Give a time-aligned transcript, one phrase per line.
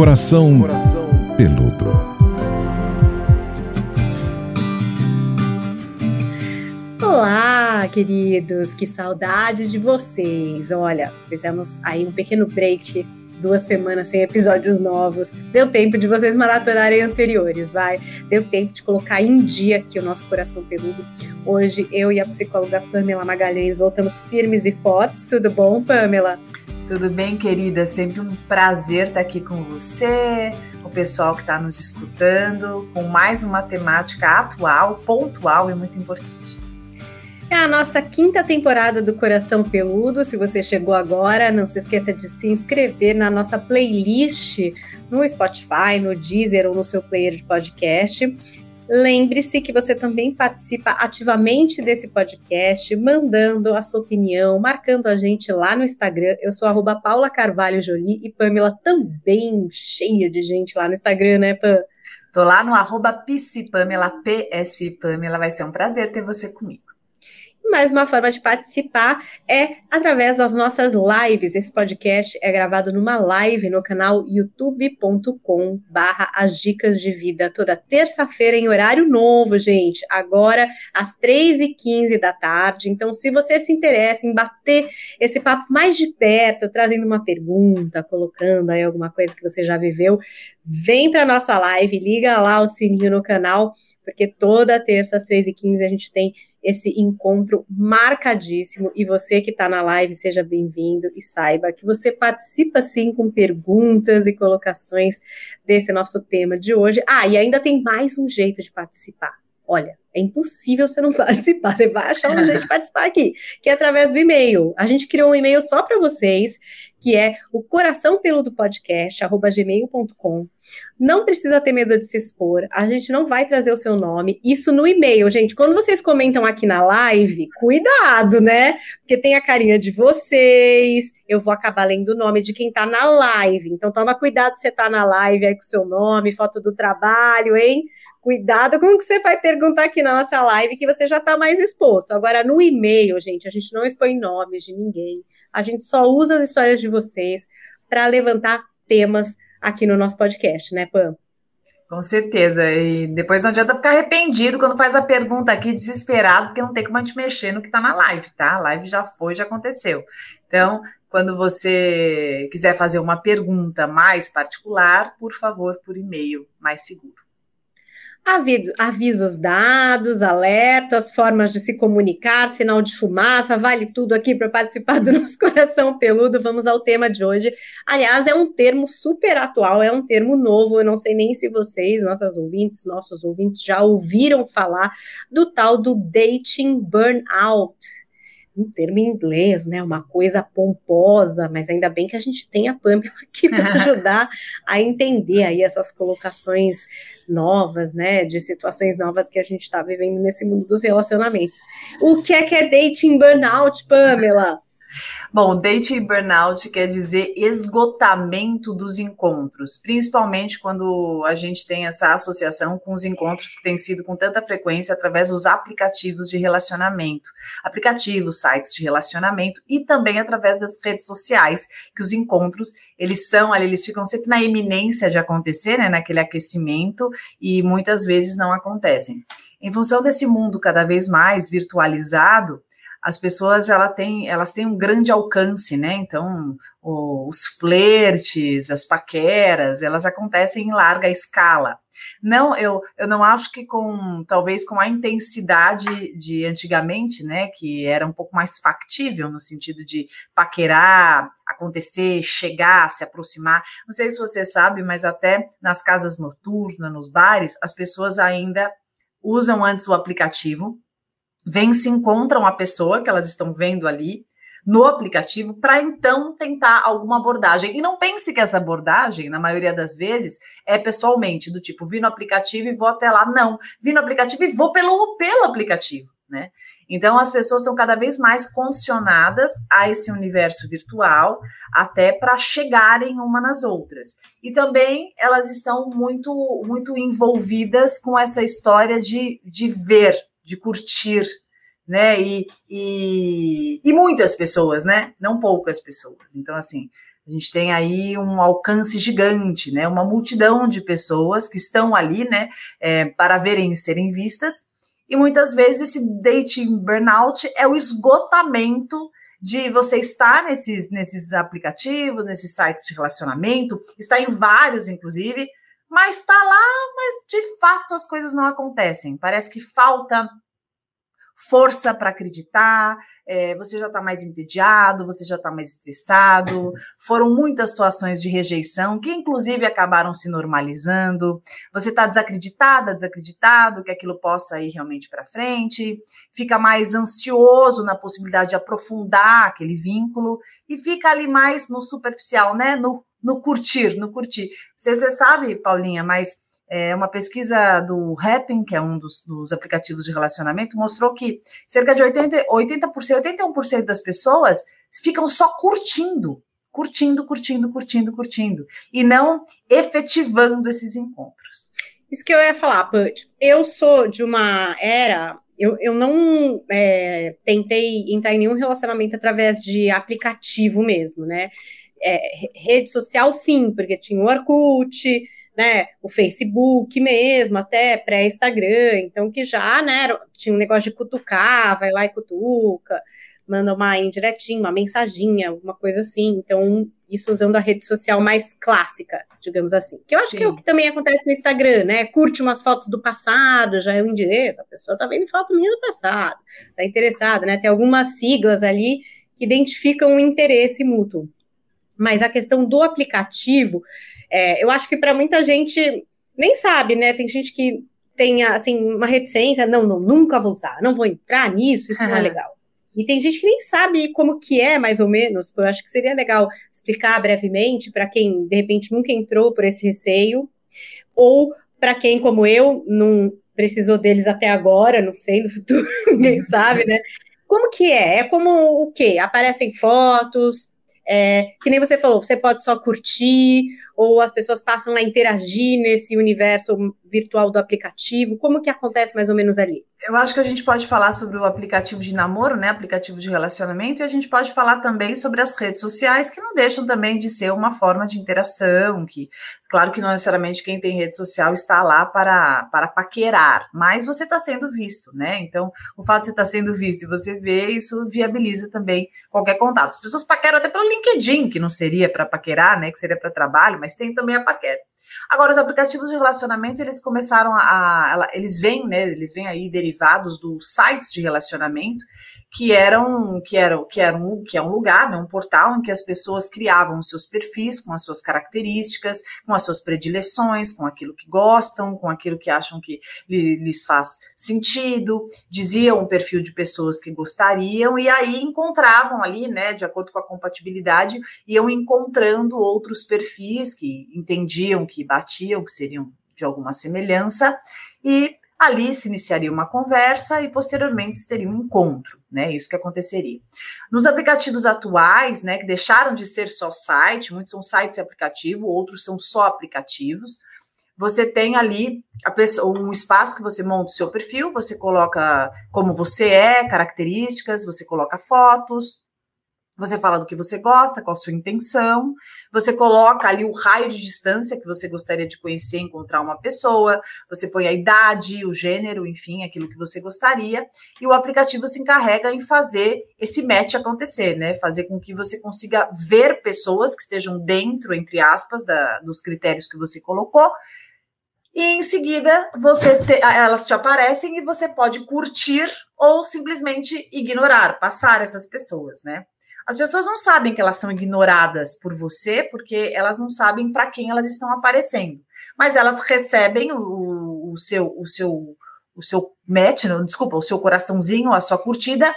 [0.00, 0.62] Coração
[1.36, 1.90] Peludo.
[7.02, 10.72] Olá, queridos, que saudade de vocês.
[10.72, 13.06] Olha, fizemos aí um pequeno break,
[13.42, 15.32] duas semanas sem episódios novos.
[15.52, 18.00] Deu tempo de vocês maratonarem anteriores, vai?
[18.30, 21.04] Deu tempo de colocar em dia aqui o nosso coração peludo.
[21.44, 25.26] Hoje eu e a psicóloga Pamela Magalhães voltamos firmes e fortes.
[25.26, 26.38] Tudo bom, Pamela?
[26.90, 27.86] Tudo bem, querida?
[27.86, 30.50] Sempre um prazer estar aqui com você,
[30.84, 36.58] o pessoal que está nos escutando, com mais uma temática atual, pontual e muito importante.
[37.48, 40.24] É a nossa quinta temporada do Coração Peludo.
[40.24, 44.58] Se você chegou agora, não se esqueça de se inscrever na nossa playlist
[45.08, 48.36] no Spotify, no Deezer ou no seu player de podcast.
[48.92, 55.52] Lembre-se que você também participa ativamente desse podcast, mandando a sua opinião, marcando a gente
[55.52, 56.34] lá no Instagram.
[56.42, 61.38] Eu sou arroba Paula Carvalho Jolie e Pamela também cheia de gente lá no Instagram,
[61.38, 61.78] né, Pam?
[62.32, 63.24] Tô lá no arroba
[63.70, 65.38] Pamela, PS Pamela.
[65.38, 66.89] Vai ser um prazer ter você comigo.
[67.70, 71.54] Mais uma forma de participar é através das nossas lives.
[71.54, 77.76] Esse podcast é gravado numa live no canal youtube.com barra as dicas de vida, toda
[77.76, 80.04] terça-feira em horário novo, gente.
[80.10, 82.90] Agora, às 3h15 da tarde.
[82.90, 84.88] Então, se você se interessa em bater
[85.20, 89.76] esse papo mais de perto, trazendo uma pergunta, colocando aí alguma coisa que você já
[89.76, 90.18] viveu,
[90.64, 95.86] vem para nossa live, liga lá o sininho no canal, porque toda terça às 3h15
[95.86, 98.90] a gente tem esse encontro marcadíssimo.
[98.94, 103.30] E você que está na live, seja bem-vindo e saiba que você participa sim com
[103.30, 105.20] perguntas e colocações
[105.64, 107.02] desse nosso tema de hoje.
[107.08, 109.38] Ah, e ainda tem mais um jeito de participar.
[109.66, 111.76] Olha, é impossível você não participar.
[111.76, 114.74] Você vai achar um jeito de participar aqui, que é através do e-mail.
[114.76, 116.58] A gente criou um e-mail só para vocês,
[117.00, 120.46] que é o coração peludo podcast, gmail.com.
[120.98, 122.66] Não precisa ter medo de se expor.
[122.70, 124.38] A gente não vai trazer o seu nome.
[124.44, 125.54] Isso no e-mail, gente.
[125.54, 128.74] Quando vocês comentam aqui na live, cuidado, né?
[129.00, 131.10] Porque tem a carinha de vocês.
[131.26, 133.70] Eu vou acabar lendo o nome de quem tá na live.
[133.72, 136.74] Então toma cuidado se você tá na live aí com o seu nome, foto do
[136.74, 137.84] trabalho, hein?
[138.20, 141.38] Cuidado com o que você vai perguntar aqui na nossa live, que você já está
[141.38, 142.12] mais exposto.
[142.12, 145.24] Agora, no e-mail, gente, a gente não expõe nomes de ninguém.
[145.50, 147.48] A gente só usa as histórias de vocês
[147.88, 151.16] para levantar temas aqui no nosso podcast, né, Pam?
[151.88, 152.70] Com certeza.
[152.70, 156.84] E depois não adianta ficar arrependido quando faz a pergunta aqui, desesperado, porque não tem
[156.84, 158.56] como a gente mexer no que está na live, tá?
[158.56, 160.04] A live já foi, já aconteceu.
[160.46, 167.29] Então, quando você quiser fazer uma pergunta mais particular, por favor, por e-mail, mais seguro
[168.78, 175.00] avisos dados, alertas, formas de se comunicar, sinal de fumaça, vale tudo aqui para participar
[175.00, 176.40] do nosso coração peludo.
[176.40, 177.52] Vamos ao tema de hoje.
[177.86, 180.78] Aliás, é um termo super atual, é um termo novo.
[180.78, 184.92] Eu não sei nem se vocês, nossas ouvintes, nossos ouvintes, já ouviram falar
[185.30, 187.76] do tal do dating burnout
[188.60, 189.82] um termo em inglês, né?
[189.82, 194.28] Uma coisa pomposa, mas ainda bem que a gente tem a Pamela aqui para ajudar
[194.66, 196.86] a entender aí essas colocações
[197.28, 198.24] novas, né?
[198.24, 201.58] De situações novas que a gente está vivendo nesse mundo dos relacionamentos.
[202.00, 204.60] O que é que é dating burnout, Pamela?
[205.32, 212.78] Bom, date burnout quer dizer esgotamento dos encontros, principalmente quando a gente tem essa associação
[212.78, 217.30] com os encontros que têm sido com tanta frequência através dos aplicativos de relacionamento,
[217.62, 223.52] aplicativos, sites de relacionamento e também através das redes sociais, que os encontros, eles são
[223.52, 227.08] ali, eles ficam sempre na eminência de acontecer, né, naquele aquecimento
[227.40, 229.24] e muitas vezes não acontecem.
[229.62, 232.62] Em função desse mundo cada vez mais virtualizado,
[233.02, 235.94] as pessoas ela tem, elas têm um grande alcance, né?
[235.94, 241.78] Então, o, os flertes, as paqueras, elas acontecem em larga escala.
[242.22, 247.86] Não, eu, eu não acho que com, talvez com a intensidade de antigamente, né, que
[247.86, 253.62] era um pouco mais factível no sentido de paquerar, acontecer, chegar, se aproximar.
[253.86, 258.70] Não sei se você sabe, mas até nas casas noturnas, nos bares, as pessoas ainda
[259.22, 260.78] usam antes o aplicativo
[261.50, 264.24] vêm se encontram a pessoa que elas estão vendo ali
[264.64, 267.76] no aplicativo para então tentar alguma abordagem.
[267.76, 271.98] E não pense que essa abordagem, na maioria das vezes, é pessoalmente, do tipo, vi
[271.98, 273.26] no aplicativo e vou até lá.
[273.26, 276.50] Não, vi no aplicativo e vou pelo, pelo aplicativo, né?
[276.92, 281.40] Então, as pessoas estão cada vez mais condicionadas a esse universo virtual,
[281.72, 284.16] até para chegarem uma nas outras.
[284.42, 286.32] E também elas estão muito,
[286.66, 291.24] muito envolvidas com essa história de, de ver de curtir,
[291.86, 292.20] né?
[292.20, 295.12] E, e, e, muitas pessoas, né?
[295.20, 296.34] Não poucas pessoas.
[296.36, 296.88] Então, assim,
[297.26, 299.86] A gente tem aí um alcance gigante, né?
[299.86, 302.48] Uma multidão de pessoas que estão ali, né?
[302.80, 304.54] É, para verem e serem vistas.
[305.08, 308.96] E muitas vezes esse dating burnout é o esgotamento
[309.40, 315.48] de você estar nesses, nesses aplicativos, nesses sites de relacionamento, está em vários, inclusive,
[315.90, 316.66] mas está lá,
[316.96, 319.16] mas de fato as coisas não acontecem.
[319.16, 320.28] Parece que falta
[321.48, 326.72] força para acreditar, é, você já está mais entediado, você já está mais estressado.
[327.00, 331.40] Foram muitas situações de rejeição que, inclusive, acabaram se normalizando.
[331.72, 335.98] Você está desacreditada, desacreditado que aquilo possa ir realmente para frente,
[336.34, 340.38] fica mais ansioso na possibilidade de aprofundar aquele vínculo
[340.68, 342.76] e fica ali mais no superficial, né?
[342.76, 344.50] No, no curtir, no curtir.
[344.76, 349.52] Você, você sabe, Paulinha, mas é, uma pesquisa do Happn, que é um dos, dos,
[349.52, 352.90] aplicativos de relacionamento, mostrou que cerca de 80%, 80%
[353.20, 354.60] 81% das pessoas
[355.02, 361.70] ficam só curtindo, curtindo, curtindo, curtindo, curtindo, e não efetivando esses encontros.
[362.10, 363.28] Isso que eu ia falar, Put.
[363.40, 365.38] Eu sou de uma era.
[365.58, 371.50] Eu, eu não é, tentei entrar em nenhum relacionamento através de aplicativo mesmo, né?
[372.02, 372.18] É,
[372.54, 375.22] rede social, sim, porque tinha o Orkut,
[375.56, 381.78] né, o Facebook mesmo, até pré-Instagram, então que já, né, tinha um negócio de cutucar,
[381.78, 383.02] vai lá e cutuca,
[383.46, 388.56] manda uma indiretinha, uma mensaginha, alguma coisa assim, então isso usando a rede social mais
[388.58, 390.36] clássica, digamos assim, que eu acho Sim.
[390.36, 393.92] que é o que também acontece no Instagram, né, curte umas fotos do passado, já
[393.92, 396.38] é um endereço, a pessoa tá vendo foto minha do passado,
[396.76, 399.00] tá interessada, né, tem algumas siglas ali
[399.36, 401.28] que identificam um interesse mútuo,
[402.00, 403.82] mas a questão do aplicativo,
[404.30, 407.12] é, eu acho que para muita gente nem sabe, né?
[407.12, 407.84] Tem gente que
[408.16, 412.16] tem assim uma reticência, não, não, nunca vou usar, não vou entrar nisso, isso não
[412.16, 412.56] é legal.
[412.96, 415.52] E tem gente que nem sabe como que é, mais ou menos.
[415.56, 419.86] Eu acho que seria legal explicar brevemente para quem de repente nunca entrou por esse
[419.86, 420.48] receio,
[421.14, 426.40] ou para quem, como eu, não precisou deles até agora, não sei, no futuro, ninguém
[426.42, 426.98] sabe, né?
[427.46, 428.20] Como que é?
[428.20, 429.18] É como o quê?
[429.20, 430.70] Aparecem fotos,
[431.10, 433.64] é, que nem você falou, você pode só curtir,
[434.02, 436.74] ou as pessoas passam a interagir nesse universo
[437.04, 438.38] virtual do aplicativo?
[438.38, 439.84] Como que acontece mais ou menos ali?
[440.08, 442.70] Eu acho que a gente pode falar sobre o aplicativo de namoro, né?
[442.70, 446.54] Aplicativo de relacionamento, e a gente pode falar também sobre as redes sociais, que não
[446.54, 449.28] deixam também de ser uma forma de interação, que,
[449.68, 454.24] claro que não necessariamente quem tem rede social está lá para, para paquerar, mas você
[454.24, 455.38] está sendo visto, né?
[455.42, 459.06] Então, o fato de você estar tá sendo visto e você ver, isso viabiliza também
[459.28, 459.90] qualquer contato.
[459.90, 462.90] As pessoas paqueram até pelo LinkedIn, que não seria para paquerar, né?
[462.90, 464.78] Que seria para trabalho, mas tem também a paquera.
[465.28, 469.70] Agora, os aplicativos de relacionamento, eles começaram a, a, eles vêm, né, eles vêm aí
[469.70, 472.04] derivados dos sites de relacionamento,
[472.52, 475.90] que eram, que eram, que eram, que é um lugar, né, um portal em que
[475.90, 480.84] as pessoas criavam os seus perfis com as suas características, com as suas predileções, com
[480.84, 482.98] aquilo que gostam, com aquilo que acham que
[483.28, 489.72] lhes faz sentido, diziam um perfil de pessoas que gostariam e aí encontravam ali, né,
[489.72, 496.12] de acordo com a compatibilidade, iam encontrando outros perfis que entendiam que batiam, que seriam
[496.36, 497.58] de alguma semelhança
[498.04, 502.52] e ali se iniciaria uma conversa e posteriormente se teria um encontro né?
[502.52, 503.40] Isso que aconteceria.
[503.90, 508.66] Nos aplicativos atuais, né, que deixaram de ser só site, muitos são sites e aplicativo,
[508.66, 510.38] outros são só aplicativos.
[510.96, 512.04] Você tem ali
[512.36, 517.64] pessoa, um espaço que você monta o seu perfil, você coloca como você é, características,
[517.64, 519.02] você coloca fotos,
[519.80, 522.14] você fala do que você gosta, qual a sua intenção,
[522.52, 527.00] você coloca ali o raio de distância que você gostaria de conhecer, encontrar uma pessoa,
[527.28, 530.66] você põe a idade, o gênero, enfim, aquilo que você gostaria,
[531.00, 534.54] e o aplicativo se encarrega em fazer esse match acontecer, né?
[534.54, 539.66] Fazer com que você consiga ver pessoas que estejam dentro, entre aspas, da, dos critérios
[539.66, 540.52] que você colocou,
[541.54, 547.78] e em seguida você te, elas te aparecem e você pode curtir ou simplesmente ignorar,
[547.80, 549.24] passar essas pessoas, né?
[549.70, 553.88] As pessoas não sabem que elas são ignoradas por você, porque elas não sabem para
[553.88, 555.20] quem elas estão aparecendo.
[555.56, 558.56] Mas elas recebem o, o, seu, o seu,
[558.96, 562.12] o seu match, não, desculpa, o seu coraçãozinho, a sua curtida,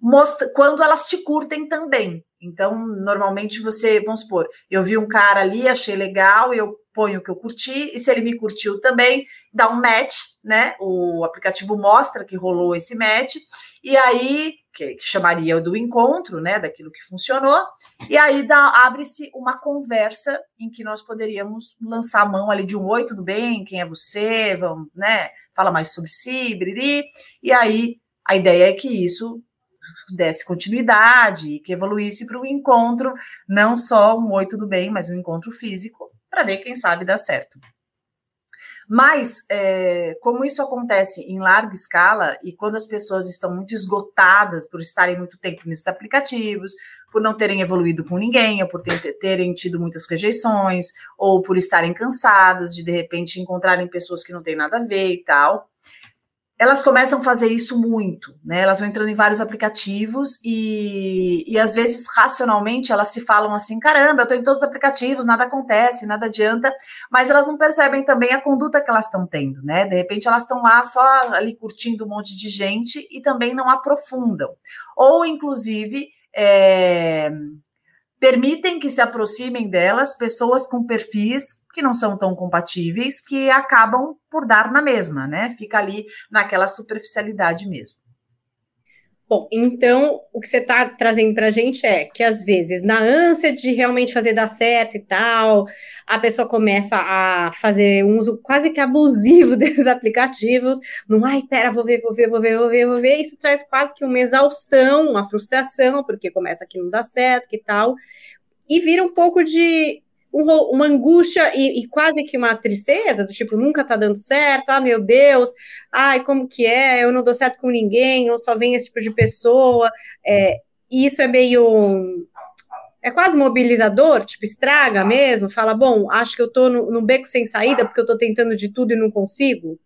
[0.00, 2.24] mostra, quando elas te curtem também.
[2.42, 7.22] Então, normalmente você, vamos supor, eu vi um cara ali, achei legal, eu ponho o
[7.22, 9.24] que eu curti, e se ele me curtiu também,
[9.54, 10.74] dá um match, né?
[10.80, 13.36] O aplicativo mostra que rolou esse match,
[13.84, 17.58] e aí que, chamaria do encontro, né, daquilo que funcionou,
[18.08, 22.86] e aí abre-se uma conversa em que nós poderíamos lançar a mão ali de um
[22.86, 27.04] oi, tudo bem, quem é você, vamos, né, fala mais sobre si, briri,
[27.42, 29.42] e aí a ideia é que isso
[30.14, 33.12] desse continuidade, que evoluísse para um encontro,
[33.48, 37.18] não só um oi, tudo bem, mas um encontro físico, para ver quem sabe dar
[37.18, 37.58] certo.
[38.88, 44.68] Mas, é, como isso acontece em larga escala e quando as pessoas estão muito esgotadas
[44.68, 46.72] por estarem muito tempo nesses aplicativos,
[47.10, 51.56] por não terem evoluído com ninguém, ou por ter, terem tido muitas rejeições, ou por
[51.56, 55.71] estarem cansadas de de repente encontrarem pessoas que não têm nada a ver e tal
[56.62, 58.60] elas começam a fazer isso muito, né?
[58.60, 63.80] Elas vão entrando em vários aplicativos e, e às vezes, racionalmente, elas se falam assim:
[63.80, 66.72] caramba, eu estou em todos os aplicativos, nada acontece, nada adianta,
[67.10, 69.86] mas elas não percebem também a conduta que elas estão tendo, né?
[69.86, 71.02] De repente, elas estão lá só
[71.32, 74.54] ali curtindo um monte de gente e também não aprofundam.
[74.96, 77.28] Ou, inclusive, é,
[78.22, 84.14] permitem que se aproximem delas pessoas com perfis que não são tão compatíveis, que acabam
[84.30, 85.50] por dar na mesma, né?
[85.58, 87.98] Fica ali naquela superficialidade mesmo.
[89.32, 93.00] Bom, então o que você está trazendo para a gente é que às vezes, na
[93.00, 95.64] ânsia de realmente fazer dar certo e tal,
[96.06, 101.72] a pessoa começa a fazer um uso quase que abusivo desses aplicativos, não, ai, pera,
[101.72, 104.18] vou ver, vou ver, vou ver, vou ver, vou ver, isso traz quase que uma
[104.18, 107.94] exaustão, uma frustração, porque começa que não dá certo, que tal,
[108.68, 113.56] e vira um pouco de uma angústia e, e, quase que uma tristeza, do tipo,
[113.56, 115.50] nunca tá dando certo, ah, meu Deus,
[115.92, 119.00] ai, como que é, eu não dou certo com ninguém, eu só venho esse tipo
[119.00, 119.90] de pessoa,
[120.26, 120.56] é,
[120.90, 122.26] e isso é meio,
[123.02, 127.26] é quase mobilizador, tipo, estraga mesmo, fala, bom, acho que eu tô no, no beco
[127.26, 129.78] sem saída, porque eu tô tentando de tudo e não consigo?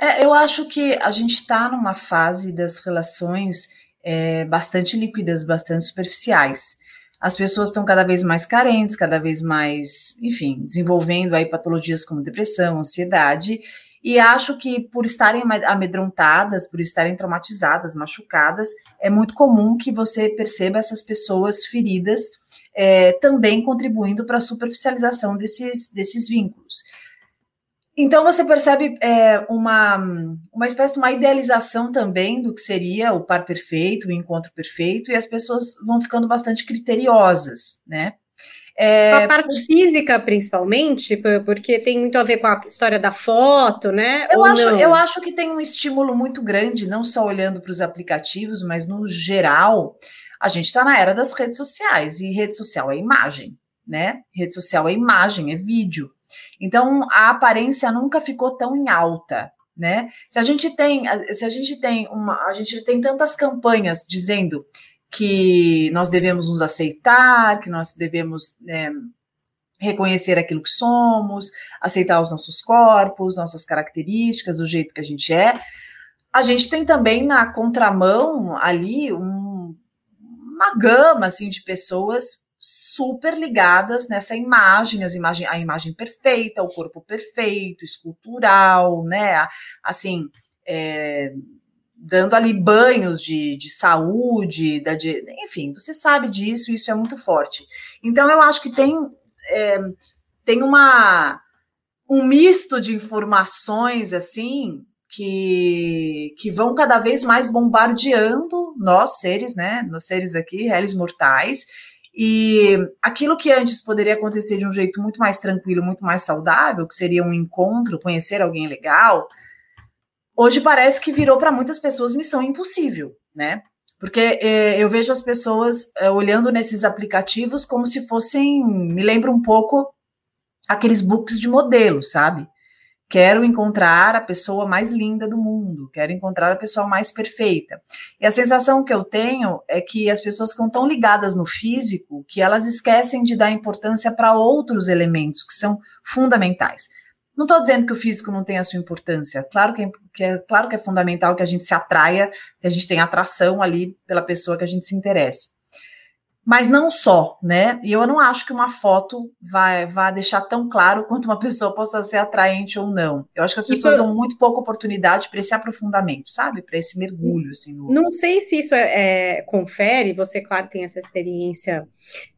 [0.00, 3.68] É, eu acho que a gente está numa fase das relações
[4.04, 6.76] é, bastante líquidas, bastante superficiais
[7.24, 12.20] as pessoas estão cada vez mais carentes, cada vez mais, enfim, desenvolvendo aí patologias como
[12.20, 13.60] depressão, ansiedade,
[14.02, 18.68] e acho que por estarem amedrontadas, por estarem traumatizadas, machucadas,
[19.00, 22.20] é muito comum que você perceba essas pessoas feridas
[22.76, 26.82] é, também contribuindo para a superficialização desses, desses vínculos.
[27.96, 29.96] Então você percebe é, uma,
[30.52, 35.10] uma espécie de uma idealização também do que seria o par perfeito, o encontro perfeito,
[35.10, 38.14] e as pessoas vão ficando bastante criteriosas, né?
[38.76, 43.92] É, a parte física, principalmente, porque tem muito a ver com a história da foto,
[43.92, 44.26] né?
[44.32, 47.80] Eu, acho, eu acho que tem um estímulo muito grande, não só olhando para os
[47.80, 49.96] aplicativos, mas no geral,
[50.40, 54.22] a gente está na era das redes sociais, e rede social é imagem, né?
[54.34, 56.10] Rede social é imagem, é vídeo.
[56.60, 60.08] Então, a aparência nunca ficou tão em alta, né?
[60.28, 61.04] Se a gente tem,
[61.34, 64.64] se a gente tem uma, a gente tem tantas campanhas dizendo
[65.10, 68.90] que nós devemos nos aceitar, que nós devemos é,
[69.78, 71.50] reconhecer aquilo que somos,
[71.80, 75.60] aceitar os nossos corpos, nossas características, o jeito que a gente é.
[76.32, 79.76] A gente tem também na contramão ali um,
[80.20, 86.68] uma gama assim de pessoas super ligadas nessa imagem, as imagem, a imagem perfeita, o
[86.68, 89.46] corpo perfeito, escultural, né?
[89.82, 90.28] Assim,
[90.66, 91.32] é,
[91.94, 97.16] dando ali banhos de, de saúde, da, de, enfim, você sabe disso, isso é muito
[97.16, 97.66] forte.
[98.02, 98.94] Então, eu acho que tem,
[99.48, 99.78] é,
[100.44, 101.40] tem uma,
[102.08, 109.86] um misto de informações, assim, que, que vão cada vez mais bombardeando nós, seres, né,
[109.88, 111.66] nós seres aqui, réis mortais,
[112.16, 116.86] e aquilo que antes poderia acontecer de um jeito muito mais tranquilo, muito mais saudável,
[116.86, 119.28] que seria um encontro, conhecer alguém legal,
[120.36, 123.62] hoje parece que virou para muitas pessoas missão impossível, né?
[123.98, 129.30] Porque é, eu vejo as pessoas é, olhando nesses aplicativos como se fossem, me lembra
[129.30, 129.92] um pouco
[130.68, 132.46] aqueles books de modelo, sabe?
[133.08, 137.80] Quero encontrar a pessoa mais linda do mundo, quero encontrar a pessoa mais perfeita.
[138.20, 142.24] E a sensação que eu tenho é que as pessoas ficam tão ligadas no físico
[142.26, 146.88] que elas esquecem de dar importância para outros elementos que são fundamentais.
[147.36, 149.46] Não estou dizendo que o físico não tem a sua importância.
[149.50, 152.30] Claro que é, que é, claro que é fundamental que a gente se atraia,
[152.60, 155.53] que a gente tenha atração ali pela pessoa que a gente se interesse
[156.44, 157.80] mas não só, né?
[157.82, 161.74] E eu não acho que uma foto vai, vai deixar tão claro quanto uma pessoa
[161.74, 163.26] possa ser atraente ou não.
[163.34, 166.60] Eu acho que as pessoas dão muito pouca oportunidade para esse aprofundamento, sabe?
[166.60, 167.50] Para esse mergulho.
[167.50, 167.88] Assim, no...
[167.88, 171.88] Não sei se isso é, é, confere, você, claro, tem essa experiência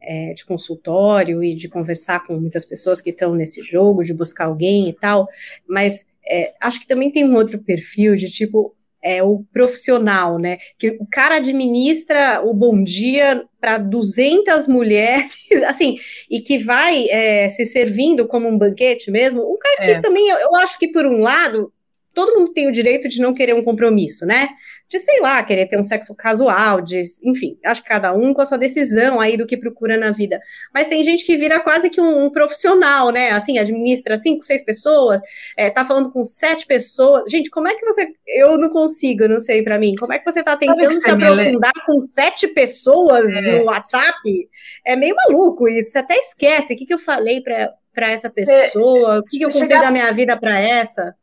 [0.00, 4.46] é, de consultório e de conversar com muitas pessoas que estão nesse jogo, de buscar
[4.46, 5.26] alguém e tal,
[5.68, 8.75] mas é, acho que também tem um outro perfil de tipo,
[9.06, 10.58] é o profissional, né?
[10.76, 15.36] Que o cara administra o bom dia para 200 mulheres,
[15.68, 15.96] assim,
[16.28, 19.42] e que vai é, se servindo como um banquete mesmo.
[19.42, 20.00] Um cara que é.
[20.00, 21.72] também, eu, eu, acho que por um lado,
[22.16, 24.48] todo mundo tem o direito de não querer um compromisso, né?
[24.88, 28.40] De, sei lá, querer ter um sexo casual, de, enfim, acho que cada um com
[28.40, 30.40] a sua decisão aí do que procura na vida.
[30.72, 33.32] Mas tem gente que vira quase que um, um profissional, né?
[33.32, 35.20] Assim, administra cinco, seis pessoas,
[35.58, 37.30] é, tá falando com sete pessoas.
[37.30, 38.08] Gente, como é que você.
[38.26, 39.94] Eu não consigo, não sei para mim.
[39.94, 43.40] Como é que você tá tentando se aprofundar com sete pessoas é.
[43.42, 44.48] no WhatsApp?
[44.86, 45.90] É meio maluco isso.
[45.90, 49.50] Você até esquece o que, que eu falei para essa pessoa, o que, que eu
[49.50, 49.82] contei chegar...
[49.82, 51.14] da minha vida para essa.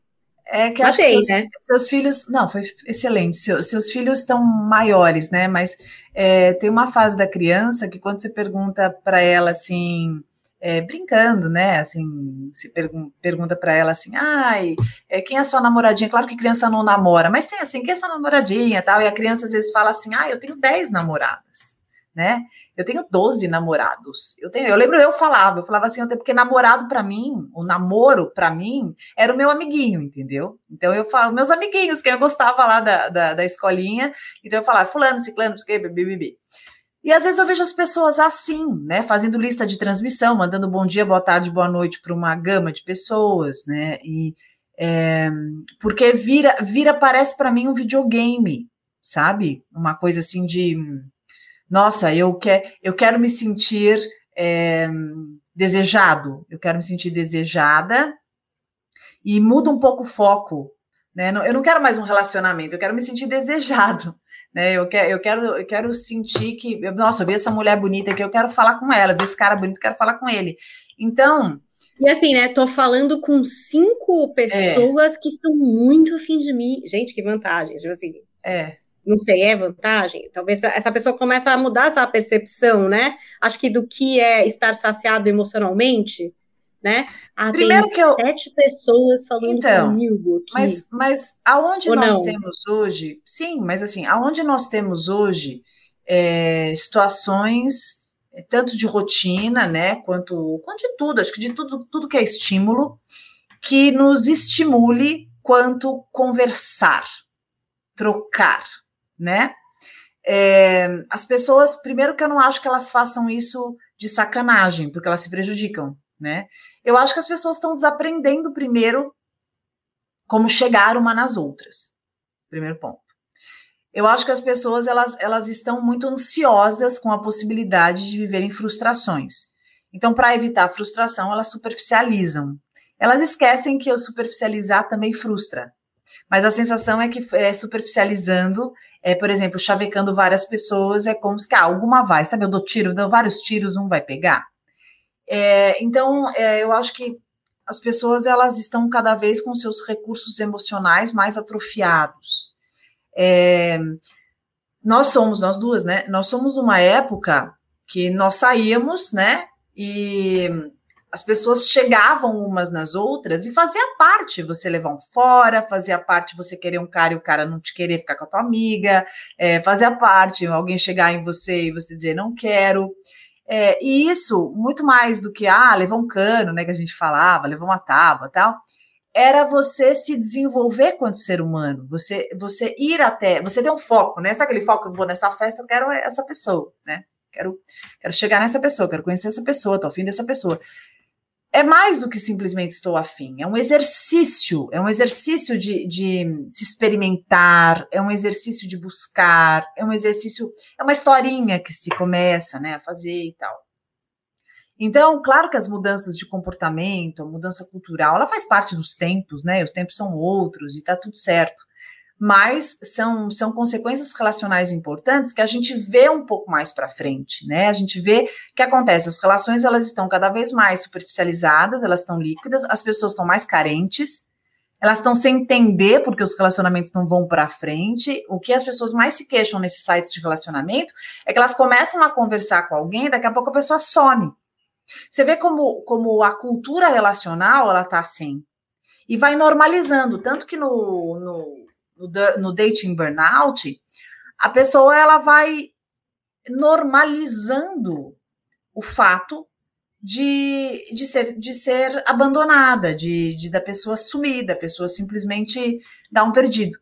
[0.45, 1.47] É que Matei, seus, né?
[1.61, 2.29] seus, filhos.
[2.29, 3.37] Não, foi excelente.
[3.37, 5.47] Seus, seus filhos estão maiores, né?
[5.47, 5.75] Mas
[6.13, 10.21] é, tem uma fase da criança que quando você pergunta para ela assim.
[10.65, 11.79] É, brincando, né?
[11.79, 14.77] Assim, se pergun pergunta para ela assim, ai,
[15.09, 16.09] é, quem é a sua namoradinha?
[16.09, 19.01] Claro que criança não namora, mas tem assim, quem é essa namoradinha tal?
[19.01, 21.81] E a criança às vezes fala assim, ah, eu tenho 10 namoradas,
[22.15, 22.45] né?
[22.75, 24.35] Eu tenho 12 namorados.
[24.39, 28.31] Eu tenho, eu lembro eu falava, eu falava assim, porque namorado para mim, o namoro
[28.33, 30.57] para mim era o meu amiguinho, entendeu?
[30.69, 34.13] Então eu falo, meus amiguinhos, que eu gostava lá da, da, da escolinha,
[34.43, 35.55] então eu falava, fulano, ciclano,
[35.93, 36.37] bibi.
[37.03, 40.85] E às vezes eu vejo as pessoas assim, né, fazendo lista de transmissão, mandando bom
[40.85, 43.99] dia, boa tarde, boa noite para uma gama de pessoas, né?
[44.03, 44.33] E
[44.79, 45.29] é,
[45.79, 48.67] porque vira, vira parece para mim um videogame,
[49.01, 49.63] sabe?
[49.71, 50.77] Uma coisa assim de
[51.73, 53.99] nossa, eu, quer, eu quero me sentir
[54.37, 54.87] é,
[55.55, 58.13] desejado, eu quero me sentir desejada
[59.25, 60.71] e muda um pouco o foco.
[61.15, 61.33] Né?
[61.47, 64.13] Eu não quero mais um relacionamento, eu quero me sentir desejado.
[64.53, 64.73] Né?
[64.73, 68.23] Eu, quero, eu, quero, eu quero sentir que, nossa, eu vi essa mulher bonita aqui,
[68.23, 70.55] eu quero falar com ela, vi esse cara bonito, eu quero falar com ele.
[70.99, 71.59] Então,
[71.99, 72.49] e assim, né?
[72.49, 75.19] Tô falando com cinco pessoas é.
[75.19, 76.83] que estão muito afim de mim.
[76.85, 77.75] Gente, que vantagem.
[77.77, 78.13] Tipo assim.
[78.45, 80.29] É não sei, é vantagem?
[80.31, 83.17] Talvez essa pessoa comece a mudar essa percepção, né?
[83.41, 86.33] Acho que do que é estar saciado emocionalmente,
[86.81, 87.07] né?
[87.35, 88.13] Ah, Primeiro que eu...
[88.15, 90.53] sete pessoas falando então, comigo aqui.
[90.53, 92.23] Mas, mas aonde Ou nós não?
[92.23, 95.63] temos hoje, sim, mas assim, aonde nós temos hoje
[96.05, 101.85] é, situações é, tanto de rotina, né, quanto, quanto de tudo, acho que de tudo,
[101.85, 102.99] tudo que é estímulo,
[103.61, 107.05] que nos estimule quanto conversar,
[107.95, 108.63] trocar,
[109.23, 109.53] né?
[110.25, 115.07] É, as pessoas, primeiro que eu não acho que elas façam isso de sacanagem, porque
[115.07, 116.47] elas se prejudicam, né?
[116.83, 119.13] Eu acho que as pessoas estão desaprendendo primeiro
[120.27, 121.91] como chegar uma nas outras.
[122.49, 123.01] Primeiro ponto.
[123.93, 128.49] Eu acho que as pessoas elas, elas estão muito ansiosas com a possibilidade de viverem
[128.49, 129.53] frustrações.
[129.93, 132.57] Então, para evitar a frustração, elas superficializam.
[132.99, 135.71] Elas esquecem que o superficializar também frustra.
[136.29, 141.39] Mas a sensação é que é, superficializando, é, por exemplo, chavecando várias pessoas, é como
[141.39, 142.45] se ah, alguma vai, sabe?
[142.45, 144.45] Eu dou tiro, dou vários tiros, um vai pegar.
[145.27, 147.17] É, então, é, eu acho que
[147.65, 152.51] as pessoas elas estão cada vez com seus recursos emocionais mais atrofiados.
[153.15, 153.79] É,
[154.83, 156.05] nós somos, nós duas, né?
[156.09, 157.53] Nós somos numa época
[157.87, 159.45] que nós saíamos, né?
[159.75, 160.49] E
[161.13, 166.35] as pessoas chegavam umas nas outras e fazia parte você levar um fora, fazia parte
[166.35, 169.05] você querer um cara e o cara não te querer ficar com a tua amiga,
[169.37, 172.89] é, fazia parte alguém chegar em você e você dizer não quero.
[173.47, 176.95] É, e isso, muito mais do que, ah, levar um cano, né, que a gente
[176.95, 178.55] falava, levar uma tábua tal,
[179.13, 184.19] era você se desenvolver quanto ser humano, você você ir até, você ter um foco,
[184.19, 184.33] né?
[184.33, 187.03] Sabe aquele foco, eu vou nessa festa, eu quero essa pessoa, né?
[187.31, 187.55] Quero,
[188.01, 190.59] quero chegar nessa pessoa, quero conhecer essa pessoa, tô afim dessa pessoa
[191.53, 196.47] é mais do que simplesmente estou afim, é um exercício, é um exercício de, de,
[196.49, 201.91] se experimentar, é um exercício de buscar, é um exercício, é uma historinha que se
[201.91, 203.55] começa né, a fazer e tal.
[204.79, 209.43] Então, claro que as mudanças de comportamento, a mudança cultural, ela faz parte dos tempos,
[209.43, 209.63] né?
[209.63, 211.63] Os tempos são outros e tá tudo certo
[212.25, 217.45] mas são, são consequências relacionais importantes que a gente vê um pouco mais para frente,
[217.45, 217.67] né?
[217.67, 222.17] A gente vê que acontece, as relações elas estão cada vez mais superficializadas, elas estão
[222.17, 224.23] líquidas, as pessoas estão mais carentes,
[224.81, 228.23] elas estão sem entender porque os relacionamentos não vão para frente.
[228.29, 230.93] O que as pessoas mais se queixam nesses sites de relacionamento
[231.27, 234.31] é que elas começam a conversar com alguém, daqui a pouco a pessoa some.
[235.09, 238.45] Você vê como, como a cultura relacional ela tá assim.
[239.09, 241.62] E vai normalizando, tanto que no, no
[242.09, 243.79] no, no dating burnout,
[244.39, 245.69] a pessoa ela vai
[246.49, 248.15] normalizando
[248.73, 249.47] o fato
[250.01, 255.79] de, de, ser, de ser abandonada, de, de da pessoa sumir, da pessoa simplesmente
[256.11, 256.77] dar um perdido.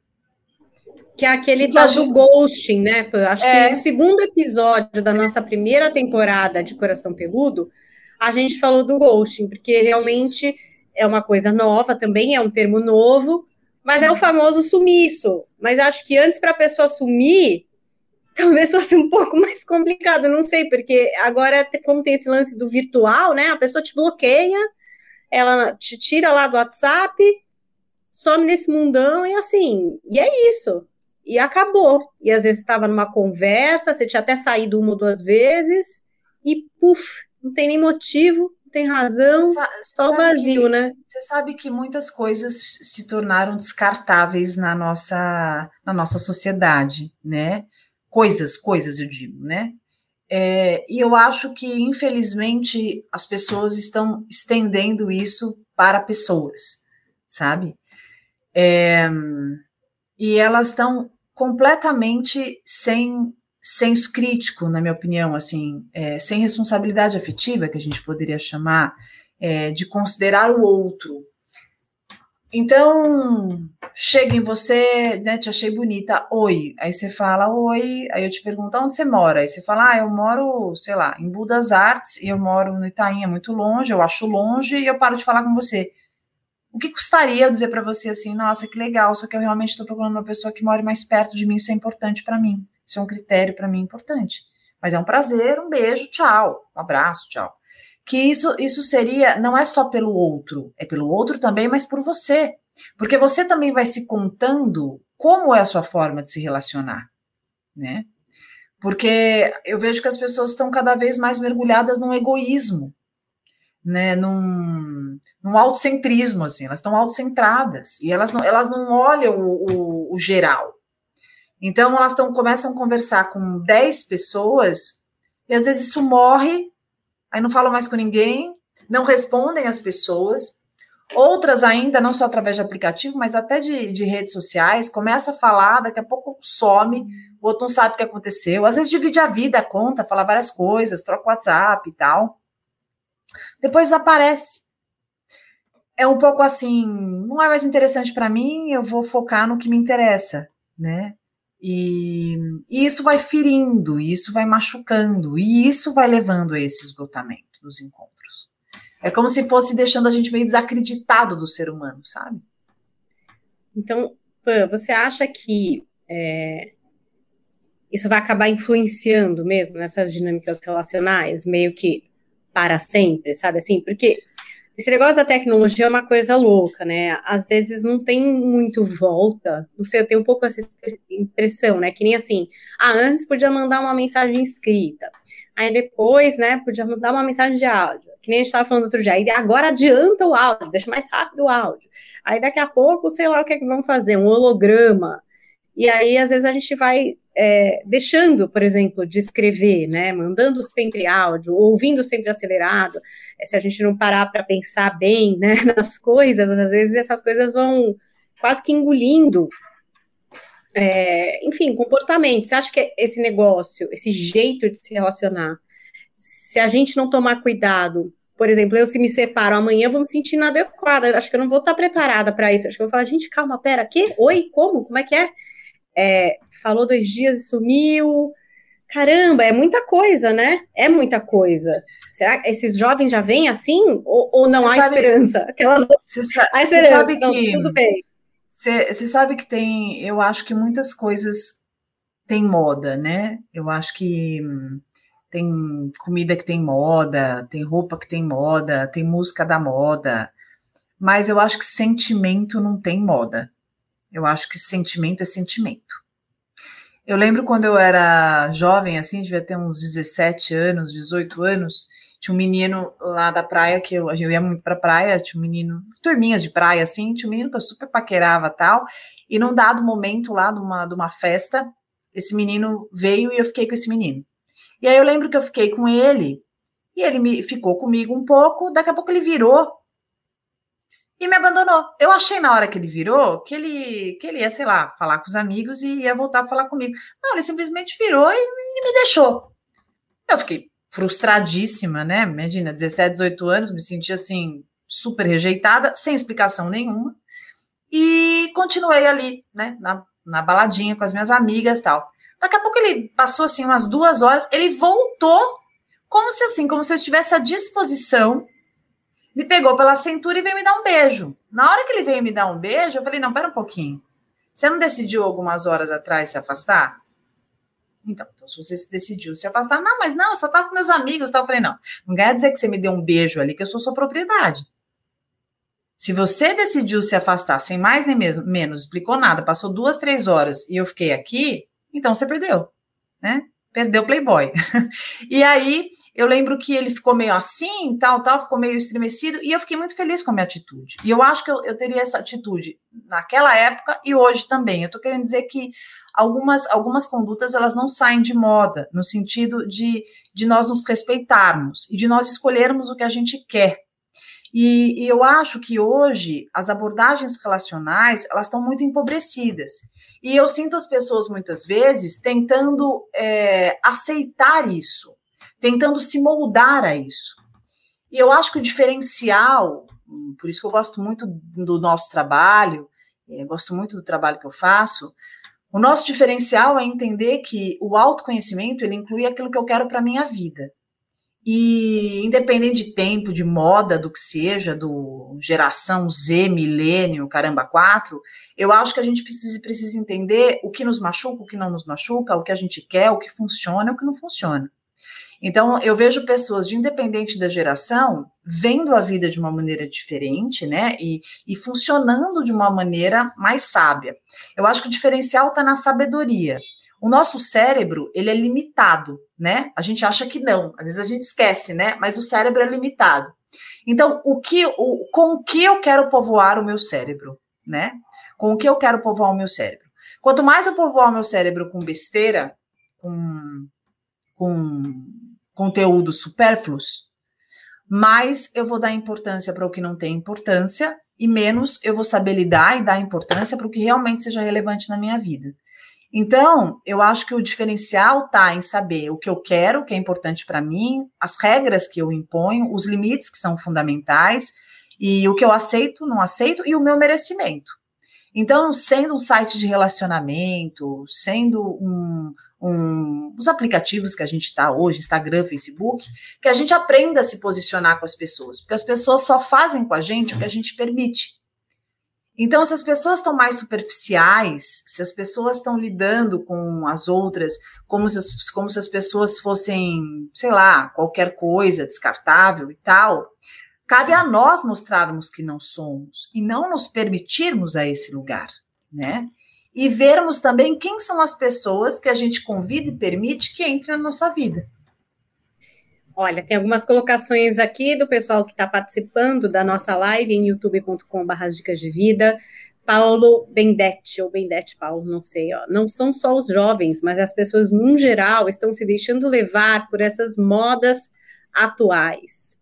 [1.15, 3.07] Que é aquele tal do ghosting, né?
[3.29, 3.65] Acho é.
[3.65, 7.69] que no segundo episódio da nossa primeira temporada de Coração Peludo,
[8.19, 10.55] a gente falou do ghosting, porque realmente
[10.95, 13.45] é uma coisa nova também, é um termo novo,
[13.83, 15.45] Mas é o famoso sumiço.
[15.59, 17.65] Mas acho que antes para a pessoa sumir,
[18.35, 22.69] talvez fosse um pouco mais complicado, não sei, porque agora, como tem esse lance do
[22.69, 23.47] virtual, né?
[23.47, 24.59] A pessoa te bloqueia,
[25.29, 27.23] ela te tira lá do WhatsApp,
[28.11, 30.87] some nesse mundão e assim, e é isso.
[31.25, 32.09] E acabou.
[32.21, 36.03] E às vezes estava numa conversa, você tinha até saído uma ou duas vezes,
[36.43, 40.91] e puf, não tem nem motivo, tem razão, sa só vazio, que, né?
[41.05, 47.65] Você sabe que muitas coisas se tornaram descartáveis na nossa, na nossa sociedade, né?
[48.09, 49.71] Coisas, coisas eu digo, né?
[50.29, 56.85] É, e eu acho que, infelizmente, as pessoas estão estendendo isso para pessoas,
[57.27, 57.75] sabe?
[58.55, 59.09] É,
[60.17, 63.33] e elas estão completamente sem
[63.71, 68.93] senso crítico, na minha opinião, assim, é, sem responsabilidade afetiva, que a gente poderia chamar,
[69.39, 71.25] é, de considerar o outro.
[72.53, 73.61] Então,
[73.95, 78.43] chega em você, né, te achei bonita, oi, aí você fala oi, aí eu te
[78.43, 82.17] pergunto onde você mora, aí você fala, ah, eu moro, sei lá, em Budas Artes,
[82.21, 85.23] e eu moro no Itaim, é muito longe, eu acho longe, e eu paro de
[85.23, 85.93] falar com você.
[86.73, 89.69] O que custaria eu dizer para você assim, nossa, que legal, só que eu realmente
[89.69, 92.67] estou procurando uma pessoa que more mais perto de mim, isso é importante para mim.
[92.91, 94.43] Isso é um critério para mim importante.
[94.81, 97.55] Mas é um prazer, um beijo, tchau, um abraço, tchau.
[98.05, 102.03] Que isso, isso seria, não é só pelo outro, é pelo outro também, mas por
[102.03, 102.55] você.
[102.97, 107.09] Porque você também vai se contando como é a sua forma de se relacionar,
[107.73, 108.03] né?
[108.81, 112.93] Porque eu vejo que as pessoas estão cada vez mais mergulhadas no egoísmo,
[113.85, 119.71] né, num, num autocentrismo, assim, elas estão autocentradas e elas não, elas não olham o,
[119.71, 120.80] o, o geral.
[121.61, 125.01] Então, elas tão, começam a conversar com 10 pessoas
[125.47, 126.71] e às vezes isso morre,
[127.29, 128.55] aí não falam mais com ninguém,
[128.89, 130.59] não respondem às pessoas.
[131.13, 135.33] Outras ainda, não só através de aplicativo, mas até de, de redes sociais, começa a
[135.33, 137.05] falar, daqui a pouco some,
[137.41, 138.65] o outro não sabe o que aconteceu.
[138.65, 142.39] Às vezes divide a vida, conta, fala várias coisas, troca WhatsApp e tal.
[143.59, 144.61] Depois desaparece.
[145.97, 149.69] É um pouco assim, não é mais interessante para mim, eu vou focar no que
[149.69, 150.47] me interessa,
[150.79, 151.13] né?
[151.61, 152.35] E,
[152.69, 157.79] e, isso vai ferindo, isso vai machucando, e isso vai levando a esse esgotamento dos
[157.79, 158.49] encontros.
[159.03, 162.41] É como se fosse deixando a gente meio desacreditado do ser humano, sabe?
[163.75, 166.73] Então, Pan, você acha que é,
[167.91, 172.09] isso vai acabar influenciando mesmo nessas dinâmicas relacionais, meio que
[172.53, 173.81] para sempre, sabe assim?
[173.81, 174.23] Porque
[174.81, 177.19] esse negócio da tecnologia é uma coisa louca, né?
[177.23, 179.69] Às vezes não tem muito volta.
[179.77, 180.59] Você tem um pouco essa
[181.09, 181.91] impressão, né?
[181.91, 182.47] Que nem assim,
[182.79, 185.09] ah, antes podia mandar uma mensagem escrita.
[185.55, 188.85] Aí depois, né, podia mandar uma mensagem de áudio, que nem a gente estava falando
[188.85, 189.13] outro dia.
[189.13, 191.87] Aí agora adianta o áudio, deixa mais rápido o áudio.
[192.25, 195.21] Aí daqui a pouco, sei lá o que é que vão fazer, um holograma.
[195.75, 200.61] E aí, às vezes, a gente vai é, deixando, por exemplo, de escrever, né, mandando
[200.61, 202.99] sempre áudio, ouvindo sempre acelerado,
[203.39, 207.21] é, se a gente não parar para pensar bem, né, nas coisas, às vezes essas
[207.21, 207.95] coisas vão
[208.39, 209.47] quase que engolindo,
[210.73, 212.47] é, enfim, comportamento.
[212.47, 215.57] Você acha que esse negócio, esse jeito de se relacionar,
[216.17, 220.01] se a gente não tomar cuidado, por exemplo, eu se me separo amanhã, eu vou
[220.01, 222.87] me sentir inadequada, acho que eu não vou estar preparada para isso, acho que eu
[222.87, 224.15] vou falar, gente, calma, pera, quê?
[224.17, 224.83] Oi, como?
[224.83, 225.29] Como é que é?
[225.97, 228.31] É, falou dois dias e sumiu.
[228.89, 230.61] Caramba, é muita coisa, né?
[230.75, 231.71] É muita coisa.
[232.11, 233.81] Será que esses jovens já vêm assim?
[234.05, 235.39] Ou, ou não há sabe, esperança?
[235.49, 235.87] Aquelas...
[236.05, 236.91] Você, sa há esperança.
[236.91, 237.51] sabe que.
[237.53, 238.03] Tudo bem.
[238.49, 240.03] Você sabe que tem.
[240.03, 241.61] Eu acho que muitas coisas
[242.27, 243.39] têm moda, né?
[243.53, 244.79] Eu acho que hum,
[245.31, 250.29] tem comida que tem moda, tem roupa que tem moda, tem música da moda.
[250.99, 253.49] Mas eu acho que sentimento não tem moda.
[254.11, 256.01] Eu acho que sentimento é sentimento.
[257.05, 261.87] Eu lembro quando eu era jovem, assim, devia ter uns 17 anos, 18 anos,
[262.19, 265.41] tinha um menino lá da praia, que eu, eu ia muito pra praia, tinha um
[265.41, 268.85] menino, turminhas de praia, assim, tinha um menino que eu super paquerava tal,
[269.27, 271.67] e num dado momento lá de uma, de uma festa,
[272.13, 274.23] esse menino veio e eu fiquei com esse menino.
[274.81, 276.43] E aí eu lembro que eu fiquei com ele,
[276.95, 279.80] e ele me ficou comigo um pouco, daqui a pouco ele virou
[281.21, 281.85] e me abandonou.
[281.99, 285.19] Eu achei na hora que ele virou que ele, que ele ia, sei lá, falar
[285.19, 286.93] com os amigos e ia voltar a falar comigo.
[287.23, 289.51] Não, ele simplesmente virou e, e me deixou.
[290.27, 292.23] Eu fiquei frustradíssima, né?
[292.23, 297.15] Imagina, 17, 18 anos, me senti assim, super rejeitada, sem explicação nenhuma.
[297.91, 302.09] E continuei ali, né, na, na baladinha com as minhas amigas tal.
[302.39, 305.59] Daqui a pouco ele passou assim umas duas horas, ele voltou
[306.09, 308.47] como se assim, como se eu estivesse à disposição
[309.35, 311.37] me pegou pela cintura e veio me dar um beijo.
[311.51, 314.01] Na hora que ele veio me dar um beijo, eu falei: não, pera um pouquinho.
[314.53, 316.99] Você não decidiu algumas horas atrás se afastar?
[318.05, 320.89] Então, então, se você decidiu se afastar, não, mas não, eu só tava com meus
[320.89, 321.29] amigos.
[321.29, 321.39] Tá?
[321.39, 323.67] Eu falei, não, não quer dizer que você me deu um beijo ali, que eu
[323.67, 324.65] sou sua propriedade.
[325.95, 330.27] Se você decidiu se afastar sem mais nem mesmo, menos, explicou nada, passou duas, três
[330.27, 332.69] horas e eu fiquei aqui, então você perdeu,
[333.21, 333.43] né?
[333.71, 334.51] Perdeu Playboy.
[335.29, 339.51] e aí eu lembro que ele ficou meio assim, tal, tal, ficou meio estremecido, e
[339.51, 340.97] eu fiquei muito feliz com a minha atitude.
[341.05, 344.83] E eu acho que eu, eu teria essa atitude naquela época e hoje também.
[344.83, 345.71] Eu tô querendo dizer que
[346.13, 350.03] algumas, algumas condutas elas não saem de moda, no sentido de,
[350.35, 353.77] de nós nos respeitarmos e de nós escolhermos o que a gente quer.
[354.53, 359.71] E, e eu acho que hoje as abordagens relacionais elas estão muito empobrecidas.
[360.21, 365.15] E eu sinto as pessoas muitas vezes tentando é, aceitar isso
[365.61, 367.35] tentando se moldar a isso.
[368.11, 369.85] E eu acho que o diferencial,
[370.39, 372.89] por isso que eu gosto muito do nosso trabalho,
[373.47, 375.13] gosto muito do trabalho que eu faço,
[375.71, 380.01] o nosso diferencial é entender que o autoconhecimento ele inclui aquilo que eu quero para
[380.01, 380.69] minha vida.
[381.45, 388.21] E independente de tempo, de moda, do que seja, do geração Z, milênio, caramba, quatro,
[388.57, 391.71] eu acho que a gente precisa, precisa entender o que nos machuca, o que não
[391.71, 394.69] nos machuca, o que a gente quer, o que funciona o que não funciona.
[395.41, 400.67] Então, eu vejo pessoas de independente da geração vendo a vida de uma maneira diferente,
[400.67, 400.95] né?
[400.99, 404.15] E, e funcionando de uma maneira mais sábia.
[404.55, 406.59] Eu acho que o diferencial está na sabedoria.
[407.01, 409.71] O nosso cérebro, ele é limitado, né?
[409.75, 411.95] A gente acha que não, às vezes a gente esquece, né?
[411.99, 413.33] Mas o cérebro é limitado.
[413.87, 417.93] Então, o que, o, com o que eu quero povoar o meu cérebro, né?
[418.37, 419.89] Com o que eu quero povoar o meu cérebro?
[420.21, 422.55] Quanto mais eu povoar o meu cérebro com besteira,
[422.99, 423.67] com,
[424.35, 425.03] com
[425.53, 427.09] conteúdos supérfluos,
[427.89, 432.03] mais eu vou dar importância para o que não tem importância e menos eu vou
[432.03, 435.53] saber lidar e dar importância para o que realmente seja relevante na minha vida.
[436.13, 439.93] Então, eu acho que o diferencial está em saber o que eu quero, o que
[439.93, 444.51] é importante para mim, as regras que eu imponho, os limites que são fundamentais
[444.99, 447.71] e o que eu aceito, não aceito e o meu merecimento.
[448.35, 454.71] Então, sendo um site de relacionamento, sendo um, um, os aplicativos que a gente está
[454.71, 456.07] hoje, Instagram, Facebook,
[456.41, 459.85] que a gente aprenda a se posicionar com as pessoas, porque as pessoas só fazem
[459.85, 461.41] com a gente o que a gente permite.
[462.37, 467.53] Então, se as pessoas estão mais superficiais, se as pessoas estão lidando com as outras
[467.87, 470.01] como se as, como se as pessoas fossem,
[470.33, 473.27] sei lá, qualquer coisa descartável e tal,
[473.85, 478.47] cabe a nós mostrarmos que não somos e não nos permitirmos a esse lugar,
[478.91, 479.27] né?
[479.73, 483.97] E vermos também quem são as pessoas que a gente convida e permite que entrem
[483.97, 484.67] na nossa vida.
[486.15, 491.47] Olha, tem algumas colocações aqui do pessoal que está participando da nossa live em youtube.com.br
[491.55, 492.37] dicas de vida.
[492.85, 495.65] Paulo Bendetti, ou Bendetti Paulo, não sei, ó.
[495.69, 500.01] não são só os jovens, mas as pessoas, no geral, estão se deixando levar por
[500.01, 501.09] essas modas
[501.53, 502.59] atuais.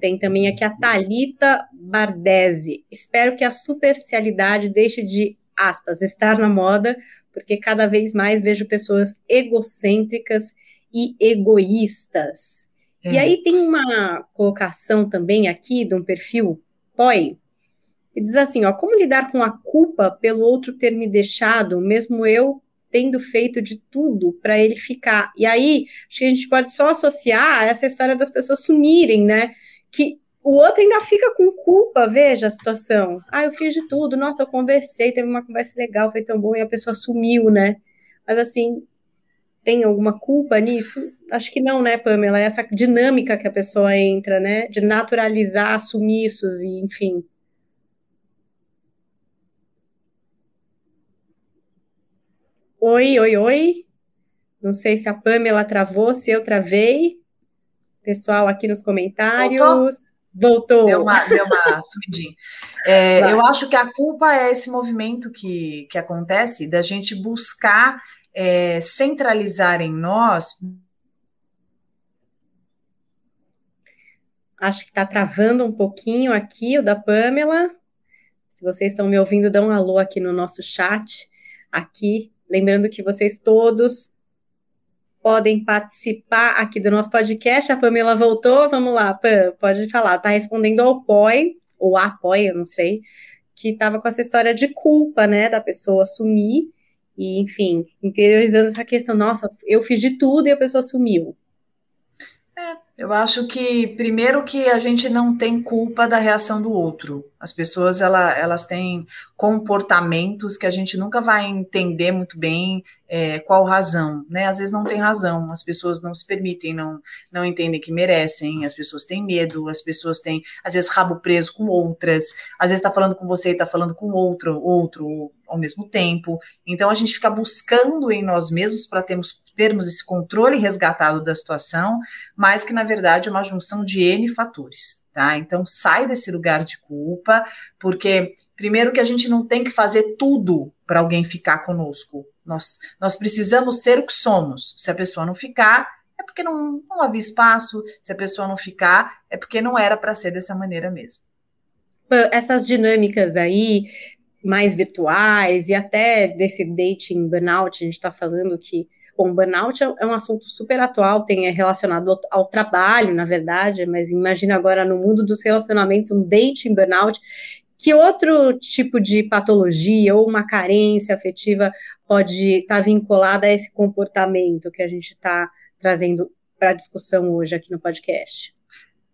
[0.00, 2.84] Tem também aqui a Talita Bardesi.
[2.90, 6.96] Espero que a superficialidade deixe de aspas, estar na moda,
[7.32, 10.54] porque cada vez mais vejo pessoas egocêntricas
[10.92, 12.68] e egoístas.
[13.04, 13.12] É.
[13.12, 16.62] E aí tem uma colocação também aqui de um perfil
[16.94, 17.38] POI,
[18.12, 22.26] que diz assim, ó, como lidar com a culpa pelo outro ter me deixado, mesmo
[22.26, 25.32] eu tendo feito de tudo para ele ficar.
[25.36, 29.54] E aí, acho que a gente pode só associar essa história das pessoas sumirem, né?
[29.90, 33.20] Que o outro ainda fica com culpa, veja a situação.
[33.30, 36.56] Ah, eu fiz de tudo, nossa, eu conversei, teve uma conversa legal, foi tão bom,
[36.56, 37.76] e a pessoa sumiu, né?
[38.26, 38.84] Mas assim,
[39.62, 41.12] tem alguma culpa nisso?
[41.30, 42.40] Acho que não, né, Pamela?
[42.40, 44.66] É essa dinâmica que a pessoa entra, né?
[44.66, 47.24] De naturalizar sumiços e, enfim.
[52.80, 53.86] Oi, oi, oi.
[54.60, 57.20] Não sei se a Pamela travou, se eu travei.
[58.02, 59.60] Pessoal aqui nos comentários.
[59.60, 60.21] Voltou?
[60.34, 60.86] Voltou.
[60.86, 62.34] Deu uma, deu uma sumidinha.
[62.86, 68.00] É, eu acho que a culpa é esse movimento que, que acontece da gente buscar
[68.34, 70.56] é, centralizar em nós.
[74.58, 77.70] Acho que está travando um pouquinho aqui o da Pamela.
[78.48, 81.28] Se vocês estão me ouvindo, dão um alô aqui no nosso chat.
[81.70, 84.14] Aqui, lembrando que vocês todos
[85.22, 87.70] podem participar aqui do nosso podcast.
[87.70, 90.16] A Pamela voltou, vamos lá, Pam, pode falar.
[90.16, 93.00] Está respondendo ao POI, ou APOI, eu não sei,
[93.54, 96.68] que estava com essa história de culpa, né, da pessoa sumir,
[97.16, 101.36] e, enfim, interiorizando essa questão, nossa, eu fiz de tudo e a pessoa sumiu.
[102.96, 107.24] Eu acho que, primeiro, que a gente não tem culpa da reação do outro.
[107.40, 113.38] As pessoas, ela, elas têm comportamentos que a gente nunca vai entender muito bem é,
[113.38, 114.46] qual razão, né?
[114.46, 117.00] Às vezes não tem razão, as pessoas não se permitem, não,
[117.32, 121.54] não entendem que merecem, as pessoas têm medo, as pessoas têm, às vezes, rabo preso
[121.54, 122.26] com outras,
[122.58, 126.38] às vezes está falando com você e está falando com outro, outro ao mesmo tempo.
[126.66, 131.34] Então, a gente fica buscando em nós mesmos para termos termos esse controle resgatado da
[131.34, 131.98] situação,
[132.36, 135.36] mas que na verdade é uma junção de N fatores, tá?
[135.36, 137.44] Então sai desse lugar de culpa,
[137.78, 142.26] porque primeiro que a gente não tem que fazer tudo para alguém ficar conosco.
[142.44, 144.74] Nós, nós precisamos ser o que somos.
[144.76, 145.88] Se a pessoa não ficar,
[146.18, 149.96] é porque não, não havia espaço, se a pessoa não ficar, é porque não era
[149.96, 151.24] para ser dessa maneira mesmo.
[152.30, 153.84] Essas dinâmicas aí,
[154.44, 159.94] mais virtuais, e até desse dating burnout, a gente está falando que Bom, burnout é,
[160.00, 164.56] é um assunto super atual, tem é relacionado ao, ao, trabalho, na verdade, mas imagina
[164.56, 167.20] agora no mundo dos relacionamentos um dating burnout.
[167.78, 171.72] Que outro tipo de patologia ou uma carência afetiva
[172.06, 177.28] pode estar tá vinculada a esse comportamento que a gente está trazendo para a discussão
[177.34, 178.54] hoje aqui no podcast?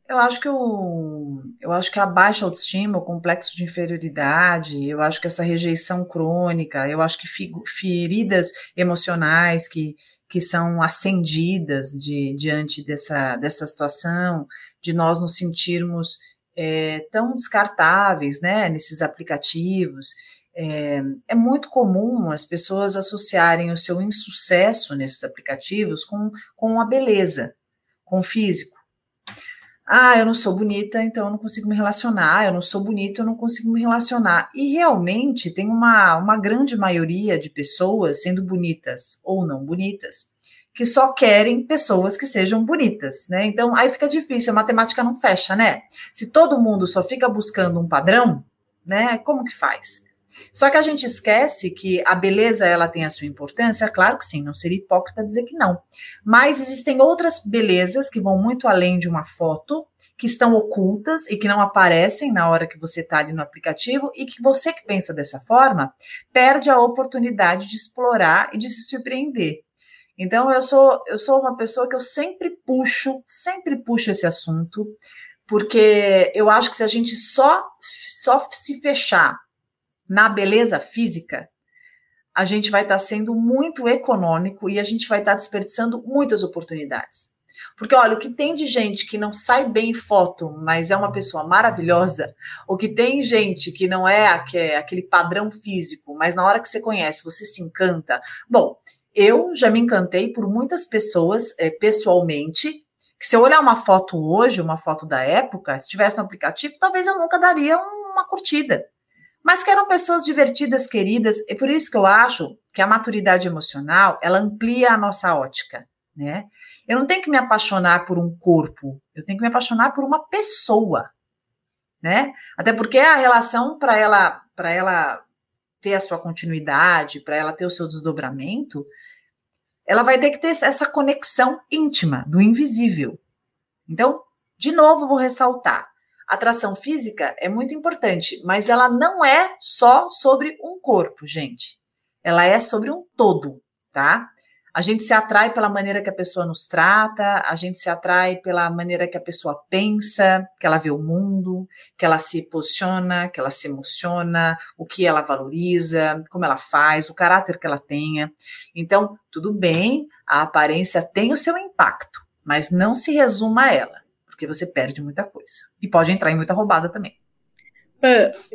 [0.09, 5.03] Eu acho que o, eu acho que a baixa autoestima, o complexo de inferioridade, eu
[5.03, 7.29] acho que essa rejeição crônica, eu acho que
[7.67, 9.95] feridas emocionais que,
[10.27, 14.47] que são acendidas de, diante dessa, dessa situação,
[14.81, 16.19] de nós nos sentirmos
[16.57, 20.09] é, tão descartáveis, né, nesses aplicativos.
[20.57, 26.87] É, é, muito comum as pessoas associarem o seu insucesso nesses aplicativos com, com a
[26.87, 27.55] beleza,
[28.05, 28.78] com o físico.
[29.91, 32.45] Ah, eu não sou bonita, então eu não consigo me relacionar.
[32.45, 34.51] Eu não sou bonita, eu não consigo me relacionar.
[34.55, 40.27] E realmente tem uma, uma grande maioria de pessoas, sendo bonitas ou não bonitas,
[40.75, 43.47] que só querem pessoas que sejam bonitas, né?
[43.47, 45.85] Então aí fica difícil, a matemática não fecha, né?
[46.13, 48.45] Se todo mundo só fica buscando um padrão,
[48.85, 49.17] né?
[49.17, 50.05] Como que faz?
[50.53, 54.25] Só que a gente esquece que a beleza ela tem a sua importância, claro que
[54.25, 55.81] sim, não seria hipócrita dizer que não.
[56.25, 59.87] Mas existem outras belezas que vão muito além de uma foto,
[60.17, 64.11] que estão ocultas e que não aparecem na hora que você está ali no aplicativo
[64.15, 65.93] e que você que pensa dessa forma
[66.33, 69.61] perde a oportunidade de explorar e de se surpreender.
[70.19, 74.85] Então eu sou eu sou uma pessoa que eu sempre puxo, sempre puxo esse assunto,
[75.47, 77.65] porque eu acho que se a gente só
[78.09, 79.39] só se fechar
[80.09, 81.49] na beleza física,
[82.35, 86.03] a gente vai estar tá sendo muito econômico e a gente vai estar tá desperdiçando
[86.07, 87.31] muitas oportunidades.
[87.77, 90.97] Porque olha, o que tem de gente que não sai bem em foto, mas é
[90.97, 92.35] uma pessoa maravilhosa,
[92.67, 96.81] o que tem gente que não é aquele padrão físico, mas na hora que você
[96.81, 98.21] conhece, você se encanta.
[98.49, 98.77] Bom,
[99.15, 102.85] eu já me encantei por muitas pessoas é, pessoalmente,
[103.19, 106.75] que se eu olhar uma foto hoje, uma foto da época, se tivesse no aplicativo,
[106.79, 108.85] talvez eu nunca daria uma curtida
[109.43, 113.47] mas que eram pessoas divertidas, queridas, e por isso que eu acho que a maturidade
[113.47, 116.47] emocional, ela amplia a nossa ótica, né?
[116.87, 120.05] Eu não tenho que me apaixonar por um corpo, eu tenho que me apaixonar por
[120.05, 121.11] uma pessoa,
[122.03, 122.33] né?
[122.57, 125.23] Até porque a relação para ela, para ela
[125.81, 128.87] ter a sua continuidade, para ela ter o seu desdobramento,
[129.87, 133.19] ela vai ter que ter essa conexão íntima do invisível.
[133.89, 134.23] Então,
[134.59, 135.89] de novo, vou ressaltar:
[136.29, 141.79] atração física é muito importante, mas ela não é só sobre um corpo, gente.
[142.23, 143.63] Ela é sobre um todo,
[143.93, 144.29] tá?
[144.75, 148.37] A gente se atrai pela maneira que a pessoa nos trata, a gente se atrai
[148.37, 153.29] pela maneira que a pessoa pensa, que ela vê o mundo, que ela se posiciona,
[153.29, 157.79] que ela se emociona, o que ela valoriza, como ela faz, o caráter que ela
[157.79, 158.31] tenha.
[158.75, 164.08] Então, tudo bem, a aparência tem o seu impacto, mas não se resuma a ela
[164.39, 165.53] porque você perde muita coisa.
[165.83, 167.17] E pode entrar em muita roubada também.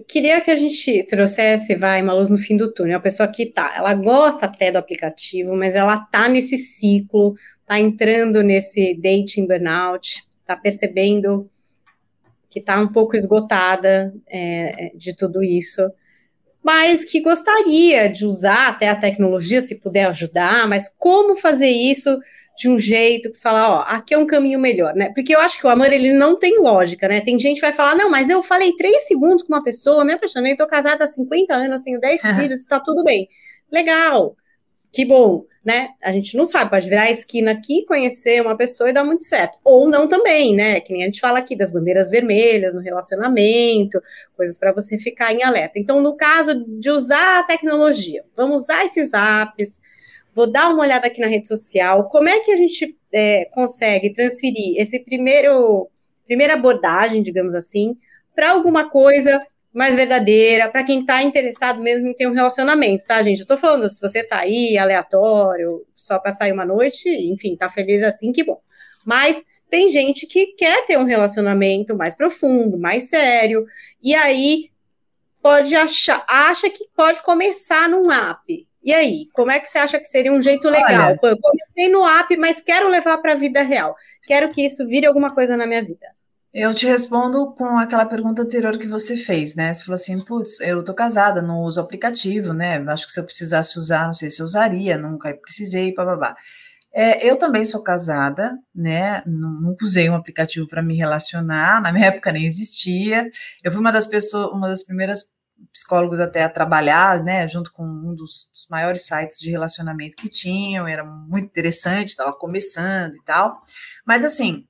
[0.07, 2.97] Queria que a gente trouxesse, vai, uma luz no fim do túnel.
[2.97, 7.77] A pessoa que tá, ela gosta até do aplicativo, mas ela tá nesse ciclo, tá
[7.77, 11.49] entrando nesse dating burnout, tá percebendo
[12.49, 15.91] que tá um pouco esgotada é, de tudo isso,
[16.63, 22.17] mas que gostaria de usar até a tecnologia, se puder ajudar, mas como fazer isso
[22.57, 25.11] de um jeito que você fala, ó, aqui é um caminho melhor, né?
[25.15, 27.19] Porque eu acho que o amor, ele não tem lógica, né?
[27.21, 30.13] Tem gente que vai falar, não, mas eu falei três segundos com uma pessoa, me
[30.13, 32.35] apaixonei, tô casada há 50 anos, tenho 10 uhum.
[32.35, 33.27] filhos, tá tudo bem.
[33.71, 34.35] Legal,
[34.93, 35.89] que bom, né?
[36.03, 39.23] A gente não sabe, pode virar a esquina aqui, conhecer uma pessoa e dar muito
[39.23, 39.57] certo.
[39.63, 40.79] Ou não também, né?
[40.79, 43.99] Que nem a gente fala aqui das bandeiras vermelhas no relacionamento,
[44.37, 45.79] coisas para você ficar em alerta.
[45.79, 49.79] Então, no caso de usar a tecnologia, vamos usar esses apps,
[50.33, 52.09] vou dar uma olhada aqui na rede social.
[52.09, 55.89] Como é que a gente é, consegue transferir esse primeiro
[56.25, 57.97] primeira abordagem, digamos assim,
[58.33, 63.21] para alguma coisa mais verdadeira, para quem está interessado mesmo em ter um relacionamento, tá,
[63.23, 63.41] gente?
[63.41, 67.69] Eu tô falando, se você tá aí aleatório, só para sair uma noite, enfim, tá
[67.69, 68.61] feliz assim, que bom.
[69.03, 73.65] Mas tem gente que quer ter um relacionamento mais profundo, mais sério,
[74.01, 74.69] e aí
[75.41, 78.67] pode achar, acha que pode começar num app.
[78.83, 81.17] E aí, como é que você acha que seria um jeito legal?
[81.21, 83.95] Olha, eu comecei no app, mas quero levar para a vida real.
[84.23, 86.07] Quero que isso vire alguma coisa na minha vida.
[86.53, 89.73] Eu te respondo com aquela pergunta anterior que você fez, né?
[89.73, 92.77] Você falou assim, putz, eu tô casada, não uso aplicativo, né?
[92.89, 96.35] Acho que se eu precisasse usar, não sei se eu usaria, nunca precisei, babá.
[96.93, 99.23] É, eu também sou casada, né?
[99.25, 103.27] Nunca usei um aplicativo para me relacionar, na minha época nem existia.
[103.63, 105.33] Eu fui uma das pessoas, uma das primeiras
[105.71, 110.29] psicólogos até a trabalhar, né, junto com um dos, dos maiores sites de relacionamento que
[110.29, 113.59] tinham, era muito interessante, estava começando e tal.
[114.05, 114.67] Mas assim,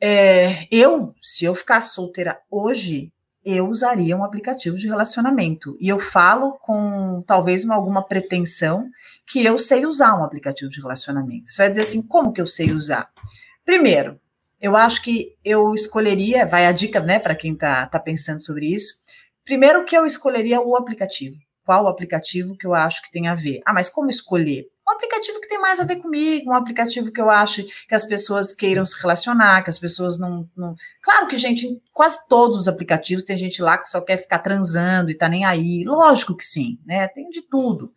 [0.00, 3.12] é, eu, se eu ficar solteira hoje,
[3.44, 5.76] eu usaria um aplicativo de relacionamento.
[5.78, 8.88] E eu falo com talvez uma, alguma pretensão
[9.26, 11.50] que eu sei usar um aplicativo de relacionamento.
[11.50, 13.10] Você vai dizer assim, como que eu sei usar?
[13.64, 14.18] Primeiro,
[14.60, 18.66] eu acho que eu escolheria, vai a dica, né, para quem está tá pensando sobre
[18.66, 18.94] isso.
[19.44, 21.36] Primeiro que eu escolheria o aplicativo.
[21.64, 23.60] Qual o aplicativo que eu acho que tem a ver?
[23.64, 24.66] Ah, mas como escolher?
[24.86, 28.06] um aplicativo que tem mais a ver comigo, um aplicativo que eu acho que as
[28.06, 30.48] pessoas queiram se relacionar, que as pessoas não.
[30.54, 30.74] não...
[31.02, 35.10] Claro que, gente, quase todos os aplicativos tem gente lá que só quer ficar transando
[35.10, 35.84] e tá nem aí.
[35.84, 37.08] Lógico que sim, né?
[37.08, 37.92] Tem de tudo.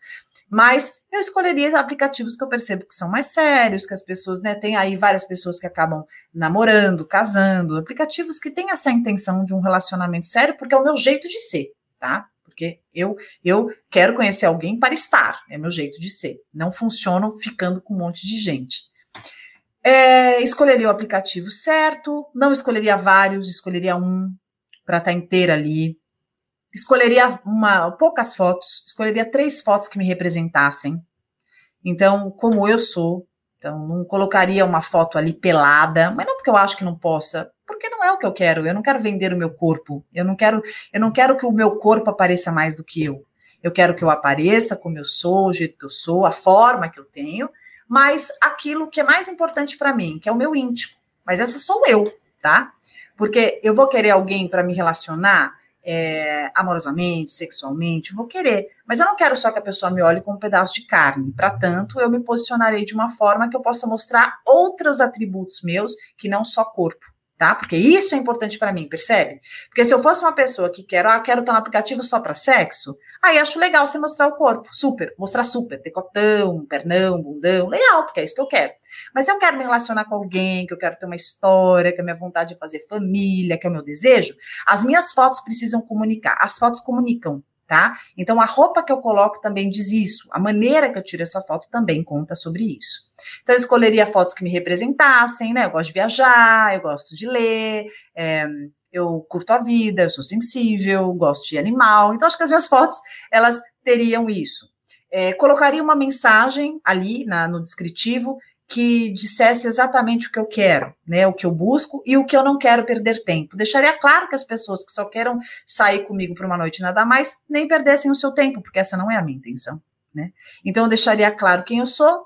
[0.50, 4.56] Mas eu escolheria aplicativos que eu percebo que são mais sérios, que as pessoas, né,
[4.56, 9.60] tem aí várias pessoas que acabam namorando, casando, aplicativos que têm essa intenção de um
[9.60, 12.28] relacionamento sério, porque é o meu jeito de ser, tá?
[12.58, 16.38] porque eu eu quero conhecer alguém para estar, é meu jeito de ser.
[16.52, 18.82] Não funciono ficando com um monte de gente.
[19.84, 24.34] É, escolheria o aplicativo certo, não escolheria vários, escolheria um
[24.84, 25.98] para estar tá inteira ali.
[26.78, 31.04] Escolheria uma, poucas fotos, escolheria três fotos que me representassem.
[31.84, 36.56] Então, como eu sou, então não colocaria uma foto ali pelada, mas não porque eu
[36.56, 38.68] acho que não possa, porque não é o que eu quero.
[38.68, 40.06] Eu não quero vender o meu corpo.
[40.14, 40.62] Eu não quero,
[40.94, 43.26] eu não quero que o meu corpo apareça mais do que eu.
[43.64, 46.90] Eu quero que eu apareça como eu sou, o jeito que eu sou, a forma
[46.90, 47.50] que eu tenho,
[47.90, 50.94] mas aquilo que é mais importante para mim, que é o meu íntimo.
[51.26, 52.72] Mas essa sou eu, tá?
[53.18, 55.58] Porque eu vou querer alguém para me relacionar
[55.88, 58.68] é, amorosamente, sexualmente, vou querer.
[58.86, 61.32] Mas eu não quero só que a pessoa me olhe como um pedaço de carne.
[61.32, 65.94] Para tanto, eu me posicionarei de uma forma que eu possa mostrar outros atributos meus
[66.18, 67.56] que não só corpo tá?
[67.56, 69.40] Porque isso é importante para mim, percebe?
[69.70, 72.34] Porque se eu fosse uma pessoa que quero, ah, quero estar no aplicativo só para
[72.34, 78.06] sexo, aí acho legal você mostrar o corpo, super, mostrar super, decotão, pernão, bundão, legal,
[78.06, 78.74] porque é isso que eu quero.
[79.14, 82.02] Mas se eu quero me relacionar com alguém, que eu quero ter uma história, que
[82.02, 84.36] é minha vontade de fazer família, que é o meu desejo,
[84.66, 86.38] as minhas fotos precisam comunicar.
[86.40, 87.98] As fotos comunicam, tá?
[88.18, 91.42] Então a roupa que eu coloco também diz isso, a maneira que eu tiro essa
[91.42, 93.06] foto também conta sobre isso.
[93.44, 95.66] Então eu escolheria fotos que me representassem, né?
[95.66, 98.48] Eu gosto de viajar, eu gosto de ler, é,
[98.92, 102.14] eu curto a vida, eu sou sensível, gosto de animal.
[102.14, 102.98] Então acho que as minhas fotos
[103.32, 104.70] elas teriam isso.
[105.12, 108.38] É, colocaria uma mensagem ali na, no descritivo
[108.68, 112.36] que dissesse exatamente o que eu quero, né, o que eu busco e o que
[112.36, 113.56] eu não quero perder tempo.
[113.56, 117.38] Deixaria claro que as pessoas que só queiram sair comigo por uma noite nada mais
[117.50, 119.82] nem perdessem o seu tempo, porque essa não é a minha intenção,
[120.14, 120.34] né?
[120.66, 122.26] Então eu deixaria claro quem eu sou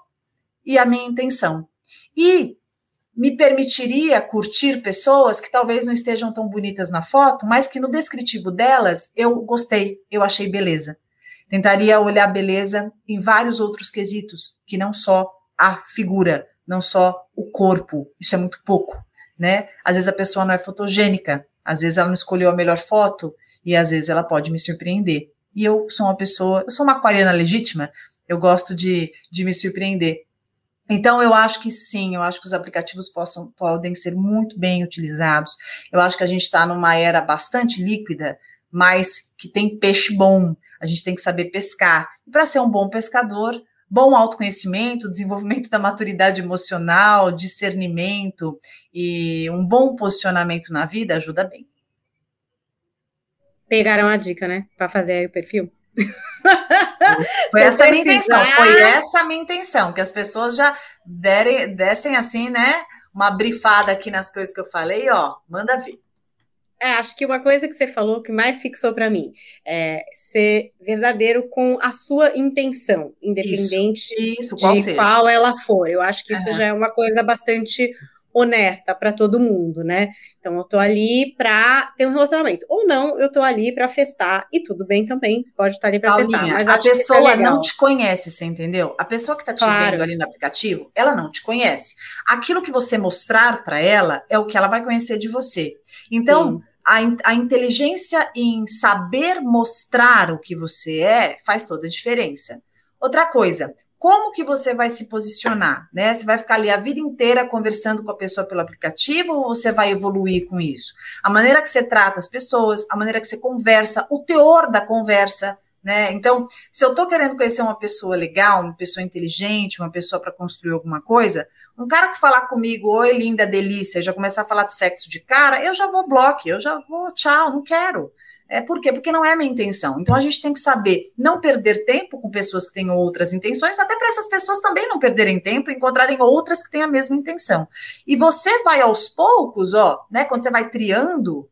[0.66, 1.68] e a minha intenção.
[2.18, 2.58] E
[3.16, 7.92] me permitiria curtir pessoas que talvez não estejam tão bonitas na foto, mas que no
[7.92, 10.98] descritivo delas eu gostei, eu achei beleza.
[11.48, 15.30] Tentaria olhar beleza em vários outros quesitos, que não só
[15.62, 18.12] a figura, não só o corpo.
[18.20, 18.97] Isso é muito pouco,
[19.38, 19.70] né?
[19.86, 23.36] Às vezes a pessoa não é fotogênica, às vezes ela não escolheu a melhor foto
[23.64, 25.30] e às vezes ela pode me surpreender.
[25.55, 27.91] E eu sou uma pessoa, eu sou uma aquariana legítima,
[28.28, 30.26] eu gosto de, de me surpreender.
[30.89, 34.84] Então, eu acho que sim, eu acho que os aplicativos possam, podem ser muito bem
[34.84, 35.55] utilizados.
[35.91, 38.38] Eu acho que a gente está numa era bastante líquida,
[38.72, 40.55] mas que tem peixe bom.
[40.82, 42.09] A gente tem que saber pescar.
[42.28, 43.62] E para ser um bom pescador,
[43.92, 48.58] bom autoconhecimento, desenvolvimento da maturidade emocional, discernimento
[48.94, 51.68] e um bom posicionamento na vida ajuda bem.
[53.68, 54.66] Pegaram a dica, né?
[54.78, 55.70] Para fazer aí o perfil?
[57.52, 61.76] Foi essa a minha intenção, foi essa a minha intenção, que as pessoas já derem,
[61.76, 62.86] dessem assim, né?
[63.14, 66.00] Uma brifada aqui nas coisas que eu falei, ó, manda ver.
[66.82, 70.71] É, acho que uma coisa que você falou que mais fixou para mim é ser
[70.82, 74.95] verdadeiro com a sua intenção, independente isso, isso, qual de seja.
[74.95, 75.88] qual ela for.
[75.88, 76.57] Eu acho que isso uhum.
[76.57, 77.93] já é uma coisa bastante
[78.34, 80.09] honesta para todo mundo, né?
[80.39, 82.65] Então eu tô ali para ter um relacionamento.
[82.67, 86.15] Ou não, eu tô ali para festar e tudo bem também, pode estar ali para
[86.15, 88.95] festar, mas a pessoa não te conhece, você entendeu?
[88.97, 89.91] A pessoa que tá te claro.
[89.91, 91.93] vendo ali no aplicativo, ela não te conhece.
[92.25, 95.75] Aquilo que você mostrar para ela é o que ela vai conhecer de você.
[96.09, 101.89] Então, Sim a, a inteligência em saber mostrar o que você é faz toda a
[101.89, 102.62] diferença.
[103.00, 106.14] Outra coisa, como que você vai se posicionar, né?
[106.14, 109.72] Você vai ficar ali a vida inteira conversando com a pessoa pelo aplicativo ou você
[109.72, 110.94] vai evoluir com isso?
[111.24, 114.82] A maneira que você trata as pessoas, a maneira que você conversa, o teor da
[114.82, 116.12] conversa, né?
[116.12, 120.32] Então, se eu tô querendo conhecer uma pessoa legal, uma pessoa inteligente, uma pessoa para
[120.32, 121.48] construir alguma coisa,
[121.82, 125.19] um cara que falar comigo, oi, linda, delícia, já começar a falar de sexo de
[125.19, 128.11] cara, eu já vou bloque, eu já vou, tchau, não quero.
[128.47, 128.91] É por quê?
[128.91, 129.97] Porque não é a minha intenção.
[129.99, 133.79] Então a gente tem que saber não perder tempo com pessoas que têm outras intenções,
[133.79, 137.15] até para essas pessoas também não perderem tempo e encontrarem outras que têm a mesma
[137.15, 137.65] intenção.
[138.05, 140.25] E você vai aos poucos, ó, né?
[140.25, 141.49] Quando você vai triando,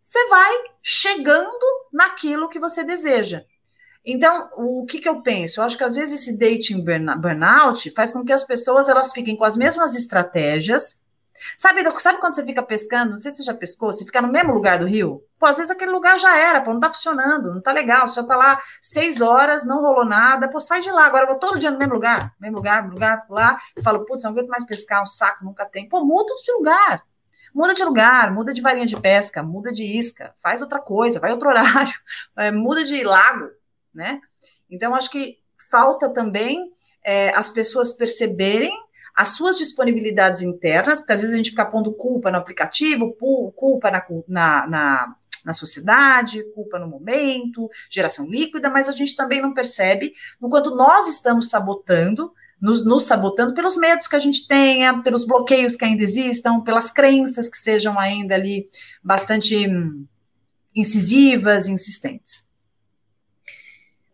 [0.00, 3.44] você vai chegando naquilo que você deseja.
[4.04, 5.60] Então, o que, que eu penso?
[5.60, 9.36] Eu acho que às vezes esse dating burnout faz com que as pessoas elas fiquem
[9.36, 11.02] com as mesmas estratégias.
[11.56, 13.12] Sabe, sabe quando você fica pescando?
[13.12, 15.24] Não sei se você já pescou, você fica no mesmo lugar do rio?
[15.38, 18.20] Pô, às vezes aquele lugar já era, pô, não tá funcionando, não tá legal, você
[18.20, 21.38] já tá lá seis horas, não rolou nada, pô, sai de lá, agora eu vou
[21.38, 24.64] todo dia no mesmo lugar, mesmo lugar, lugar, lá, e falo, putz, não aguento mais
[24.64, 25.88] pescar, um saco, nunca tem.
[25.88, 27.02] Pô, muda de lugar.
[27.54, 31.32] Muda de lugar, muda de varinha de pesca, muda de isca, faz outra coisa, vai
[31.32, 31.92] outro horário,
[32.36, 33.50] é, muda de lago,
[33.94, 34.20] né?
[34.70, 35.38] Então, acho que
[35.70, 36.70] falta também
[37.04, 38.72] é, as pessoas perceberem
[39.14, 43.90] as suas disponibilidades internas, porque às vezes a gente fica pondo culpa no aplicativo, culpa
[43.90, 49.52] na, na, na, na sociedade, culpa no momento, geração líquida, mas a gente também não
[49.52, 55.02] percebe no quanto nós estamos sabotando nos, nos, sabotando pelos medos que a gente tenha,
[55.02, 58.68] pelos bloqueios que ainda existam, pelas crenças que sejam ainda ali
[59.02, 60.06] bastante hum,
[60.72, 62.46] incisivas, insistentes.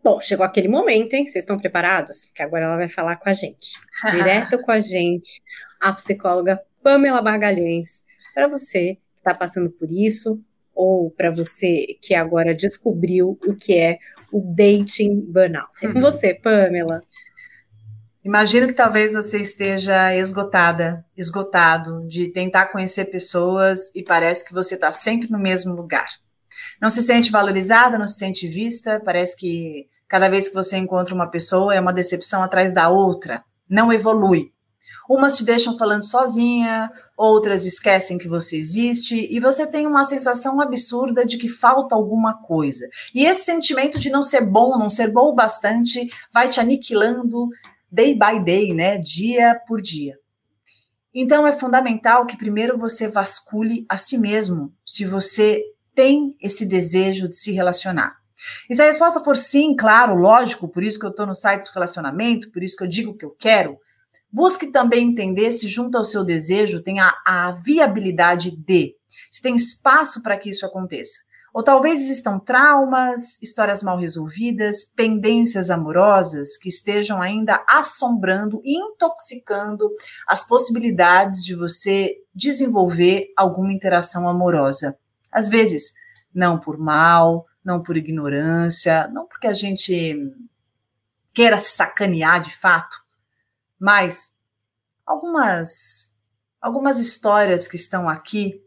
[0.09, 1.27] Bom, chegou aquele momento, hein?
[1.27, 2.25] Vocês estão preparados?
[2.33, 3.79] Que agora ela vai falar com a gente.
[4.09, 5.39] Direto com a gente,
[5.79, 8.05] a psicóloga Pamela Bargalhães.
[8.33, 10.41] Para você que está passando por isso,
[10.73, 13.99] ou para você que agora descobriu o que é
[14.33, 15.69] o dating burnout.
[15.83, 16.01] É com uhum.
[16.01, 17.03] você, Pamela.
[18.25, 24.73] Imagino que talvez você esteja esgotada, esgotado de tentar conhecer pessoas e parece que você
[24.73, 26.07] está sempre no mesmo lugar.
[26.81, 31.13] Não se sente valorizada, não se sente vista, parece que cada vez que você encontra
[31.13, 34.51] uma pessoa é uma decepção atrás da outra, não evolui.
[35.09, 40.61] Umas te deixam falando sozinha, outras esquecem que você existe e você tem uma sensação
[40.61, 42.87] absurda de que falta alguma coisa.
[43.13, 47.49] E esse sentimento de não ser bom, não ser bom o bastante, vai te aniquilando
[47.91, 48.97] day by day, né?
[48.99, 50.15] Dia por dia.
[51.13, 55.63] Então é fundamental que primeiro você vasculhe a si mesmo, se você
[55.95, 58.18] tem esse desejo de se relacionar.
[58.69, 61.63] E se a resposta for sim, claro, lógico, por isso que eu estou no site
[61.63, 63.77] do relacionamento, por isso que eu digo que eu quero,
[64.31, 68.95] busque também entender se junto ao seu desejo tem a, a viabilidade de,
[69.29, 71.29] se tem espaço para que isso aconteça.
[71.51, 79.89] Ou talvez existam traumas, histórias mal resolvidas, pendências amorosas que estejam ainda assombrando e intoxicando
[80.27, 84.97] as possibilidades de você desenvolver alguma interação amorosa.
[85.31, 85.93] Às vezes,
[86.33, 90.33] não por mal, não por ignorância, não porque a gente
[91.33, 93.03] queira sacanear de fato,
[93.79, 94.35] mas
[95.05, 96.17] algumas
[96.61, 98.61] algumas histórias que estão aqui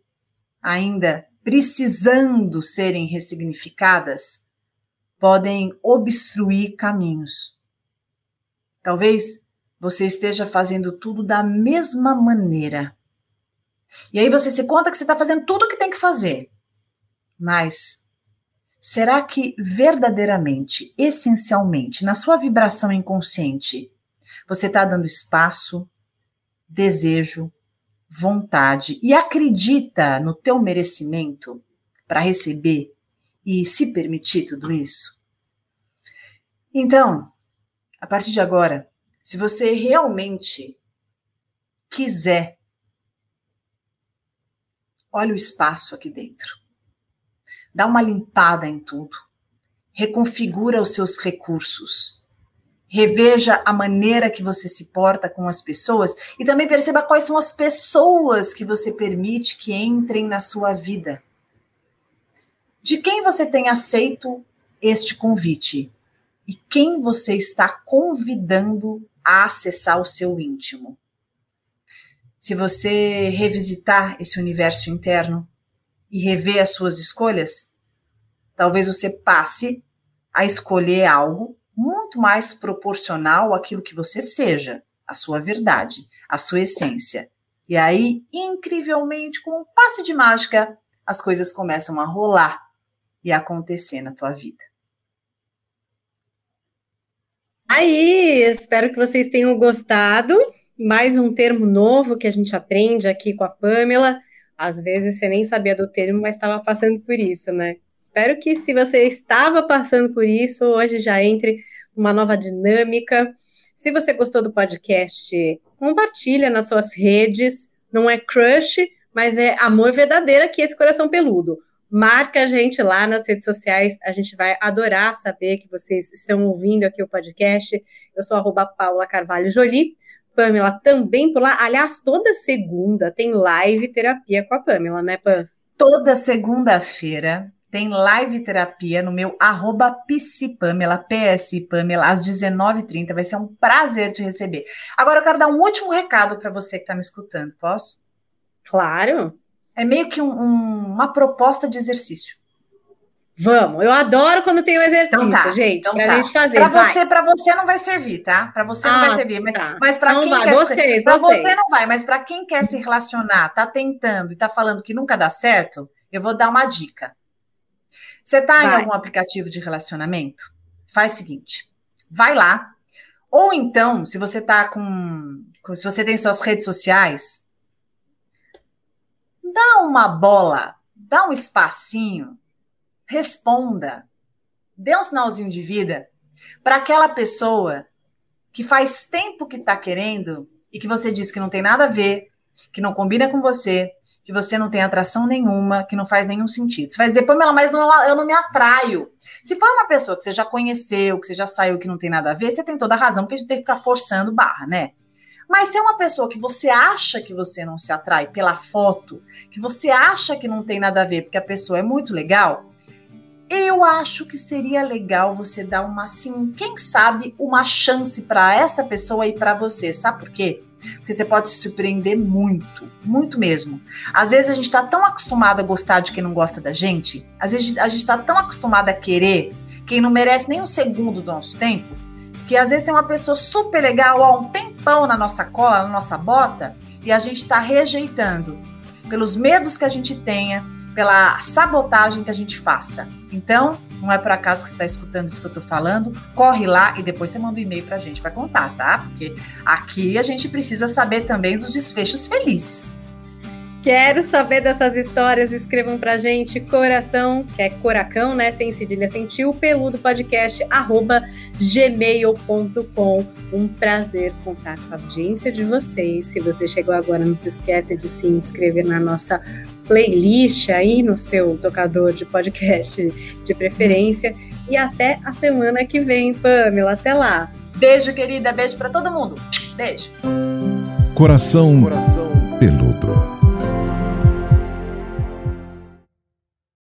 [0.62, 4.47] ainda precisando serem ressignificadas
[5.18, 7.59] podem obstruir caminhos.
[8.82, 9.47] Talvez
[9.78, 12.97] você esteja fazendo tudo da mesma maneira.
[14.12, 16.51] E aí você se conta que você está fazendo tudo o que tem que fazer.
[17.38, 18.01] Mas
[18.83, 23.93] será que verdadeiramente, essencialmente, na sua vibração inconsciente,
[24.49, 25.89] você está dando espaço,
[26.68, 27.53] desejo,
[28.11, 31.62] vontade e acredita no teu merecimento
[32.09, 32.93] para receber
[33.47, 35.16] e se permitir tudo isso?
[36.74, 37.28] Então,
[38.01, 38.91] a partir de agora,
[39.22, 40.76] se você realmente
[41.89, 42.59] quiser,
[45.12, 46.61] olha o espaço aqui dentro
[47.74, 49.16] dá uma limpada em tudo,
[49.92, 52.22] reconfigura os seus recursos,
[52.88, 57.38] reveja a maneira que você se porta com as pessoas e também perceba quais são
[57.38, 61.22] as pessoas que você permite que entrem na sua vida.
[62.82, 64.44] De quem você tem aceito
[64.80, 65.92] este convite?
[66.46, 70.98] E quem você está convidando a acessar o seu íntimo?
[72.38, 75.48] Se você revisitar esse universo interno
[76.12, 77.72] e rever as suas escolhas,
[78.54, 79.82] talvez você passe
[80.32, 86.60] a escolher algo muito mais proporcional àquilo que você seja, a sua verdade, a sua
[86.60, 87.30] essência.
[87.66, 92.60] E aí, incrivelmente, com um passe de mágica, as coisas começam a rolar
[93.24, 94.62] e a acontecer na tua vida.
[97.68, 100.38] Aí, espero que vocês tenham gostado.
[100.78, 104.20] Mais um termo novo que a gente aprende aqui com a Pamela.
[104.62, 107.78] Às vezes você nem sabia do termo, mas estava passando por isso, né?
[107.98, 111.58] Espero que se você estava passando por isso, hoje já entre
[111.96, 113.34] uma nova dinâmica.
[113.74, 117.68] Se você gostou do podcast, compartilha nas suas redes.
[117.92, 118.76] Não é crush,
[119.12, 121.58] mas é amor verdadeiro aqui, esse coração peludo.
[121.90, 126.46] Marca a gente lá nas redes sociais, a gente vai adorar saber que vocês estão
[126.46, 127.82] ouvindo aqui o podcast.
[128.14, 129.96] Eu sou arroba Paula Carvalho Jolie.
[130.35, 131.57] Pamela também por lá.
[131.61, 135.49] Aliás, toda segunda tem live terapia com a Pamela, né, Pam?
[135.76, 143.14] Toda segunda-feira tem live terapia no meu arroba psipamela, PSI Pamela, às 19h30.
[143.14, 144.66] Vai ser um prazer te receber.
[144.97, 148.03] Agora eu quero dar um último recado para você que está me escutando, posso?
[148.62, 149.39] Claro.
[149.74, 152.37] É meio que um, um, uma proposta de exercício.
[153.43, 156.16] Vamos, eu adoro quando tem um exercício, então tá, gente, então pra tá.
[156.16, 156.59] gente fazer.
[156.59, 158.47] Para você, para você não vai servir, tá?
[158.49, 159.76] Para você ah, não vai ah, servir, mas, tá.
[159.80, 160.45] mas para quem vai.
[160.45, 164.36] quer vocês, para você não vai, mas para quem quer se relacionar, tá tentando e
[164.36, 167.16] tá falando que nunca dá certo, eu vou dar uma dica.
[168.24, 168.66] Você tá vai.
[168.66, 170.45] em algum aplicativo de relacionamento?
[170.93, 171.68] Faz o seguinte,
[172.11, 172.70] vai lá.
[173.28, 175.43] Ou então, se você tá com,
[175.74, 177.49] se você tem suas redes sociais,
[179.43, 182.38] dá uma bola, dá um espacinho,
[183.12, 184.04] responda,
[184.76, 186.08] dê um sinalzinho de vida
[186.64, 187.84] para aquela pessoa
[188.50, 191.88] que faz tempo que está querendo e que você diz que não tem nada a
[191.88, 192.28] ver,
[192.72, 193.92] que não combina com você,
[194.24, 196.92] que você não tem atração nenhuma, que não faz nenhum sentido.
[196.92, 199.10] Você vai dizer, Pamela, mas não, eu não me atraio.
[199.44, 202.08] Se for uma pessoa que você já conheceu, que você já saiu, que não tem
[202.08, 204.32] nada a ver, você tem toda a razão, porque a gente tem que ficar forçando
[204.32, 204.92] barra, né?
[205.48, 209.22] Mas se é uma pessoa que você acha que você não se atrai pela foto,
[209.50, 212.71] que você acha que não tem nada a ver porque a pessoa é muito legal,
[213.53, 218.82] eu acho que seria legal você dar uma, assim, quem sabe, uma chance para essa
[218.82, 219.92] pessoa e para você.
[219.92, 220.62] Sabe por quê?
[220.96, 223.80] Porque você pode se surpreender muito, muito mesmo.
[224.12, 227.26] Às vezes a gente está tão acostumado a gostar de quem não gosta da gente,
[227.38, 229.53] às vezes a gente está tão acostumado a querer
[229.86, 231.94] quem não merece nem um segundo do nosso tempo,
[232.48, 235.88] que às vezes tem uma pessoa super legal há um tempão na nossa cola, na
[235.88, 238.59] nossa bota, e a gente está rejeitando
[239.09, 240.64] pelos medos que a gente tenha,
[240.95, 243.09] pela sabotagem que a gente faça.
[243.32, 246.66] Então, não é por acaso que você está escutando isso que eu estou falando, corre
[246.66, 248.99] lá e depois você manda um e-mail para a gente para contar, tá?
[248.99, 249.34] Porque
[249.64, 252.97] aqui a gente precisa saber também dos desfechos felizes.
[253.83, 259.26] Quero saber dessas histórias, escrevam pra gente, coração, que é coracão, né, sem cedilha, sem
[259.26, 261.20] tio, peludo podcast, arroba
[261.59, 263.26] gmail.com.
[263.53, 266.26] Um prazer contar com a audiência de vocês.
[266.26, 269.43] Se você chegou agora, não se esquece de se inscrever na nossa
[269.89, 273.05] playlist aí no seu tocador de podcast
[273.45, 274.33] de preferência.
[274.68, 276.93] E até a semana que vem, Pamela.
[276.93, 277.51] Até lá.
[277.76, 278.53] Beijo, querida.
[278.53, 279.35] Beijo para todo mundo.
[279.76, 280.09] Beijo.
[281.14, 283.41] Coração, Coração peludo.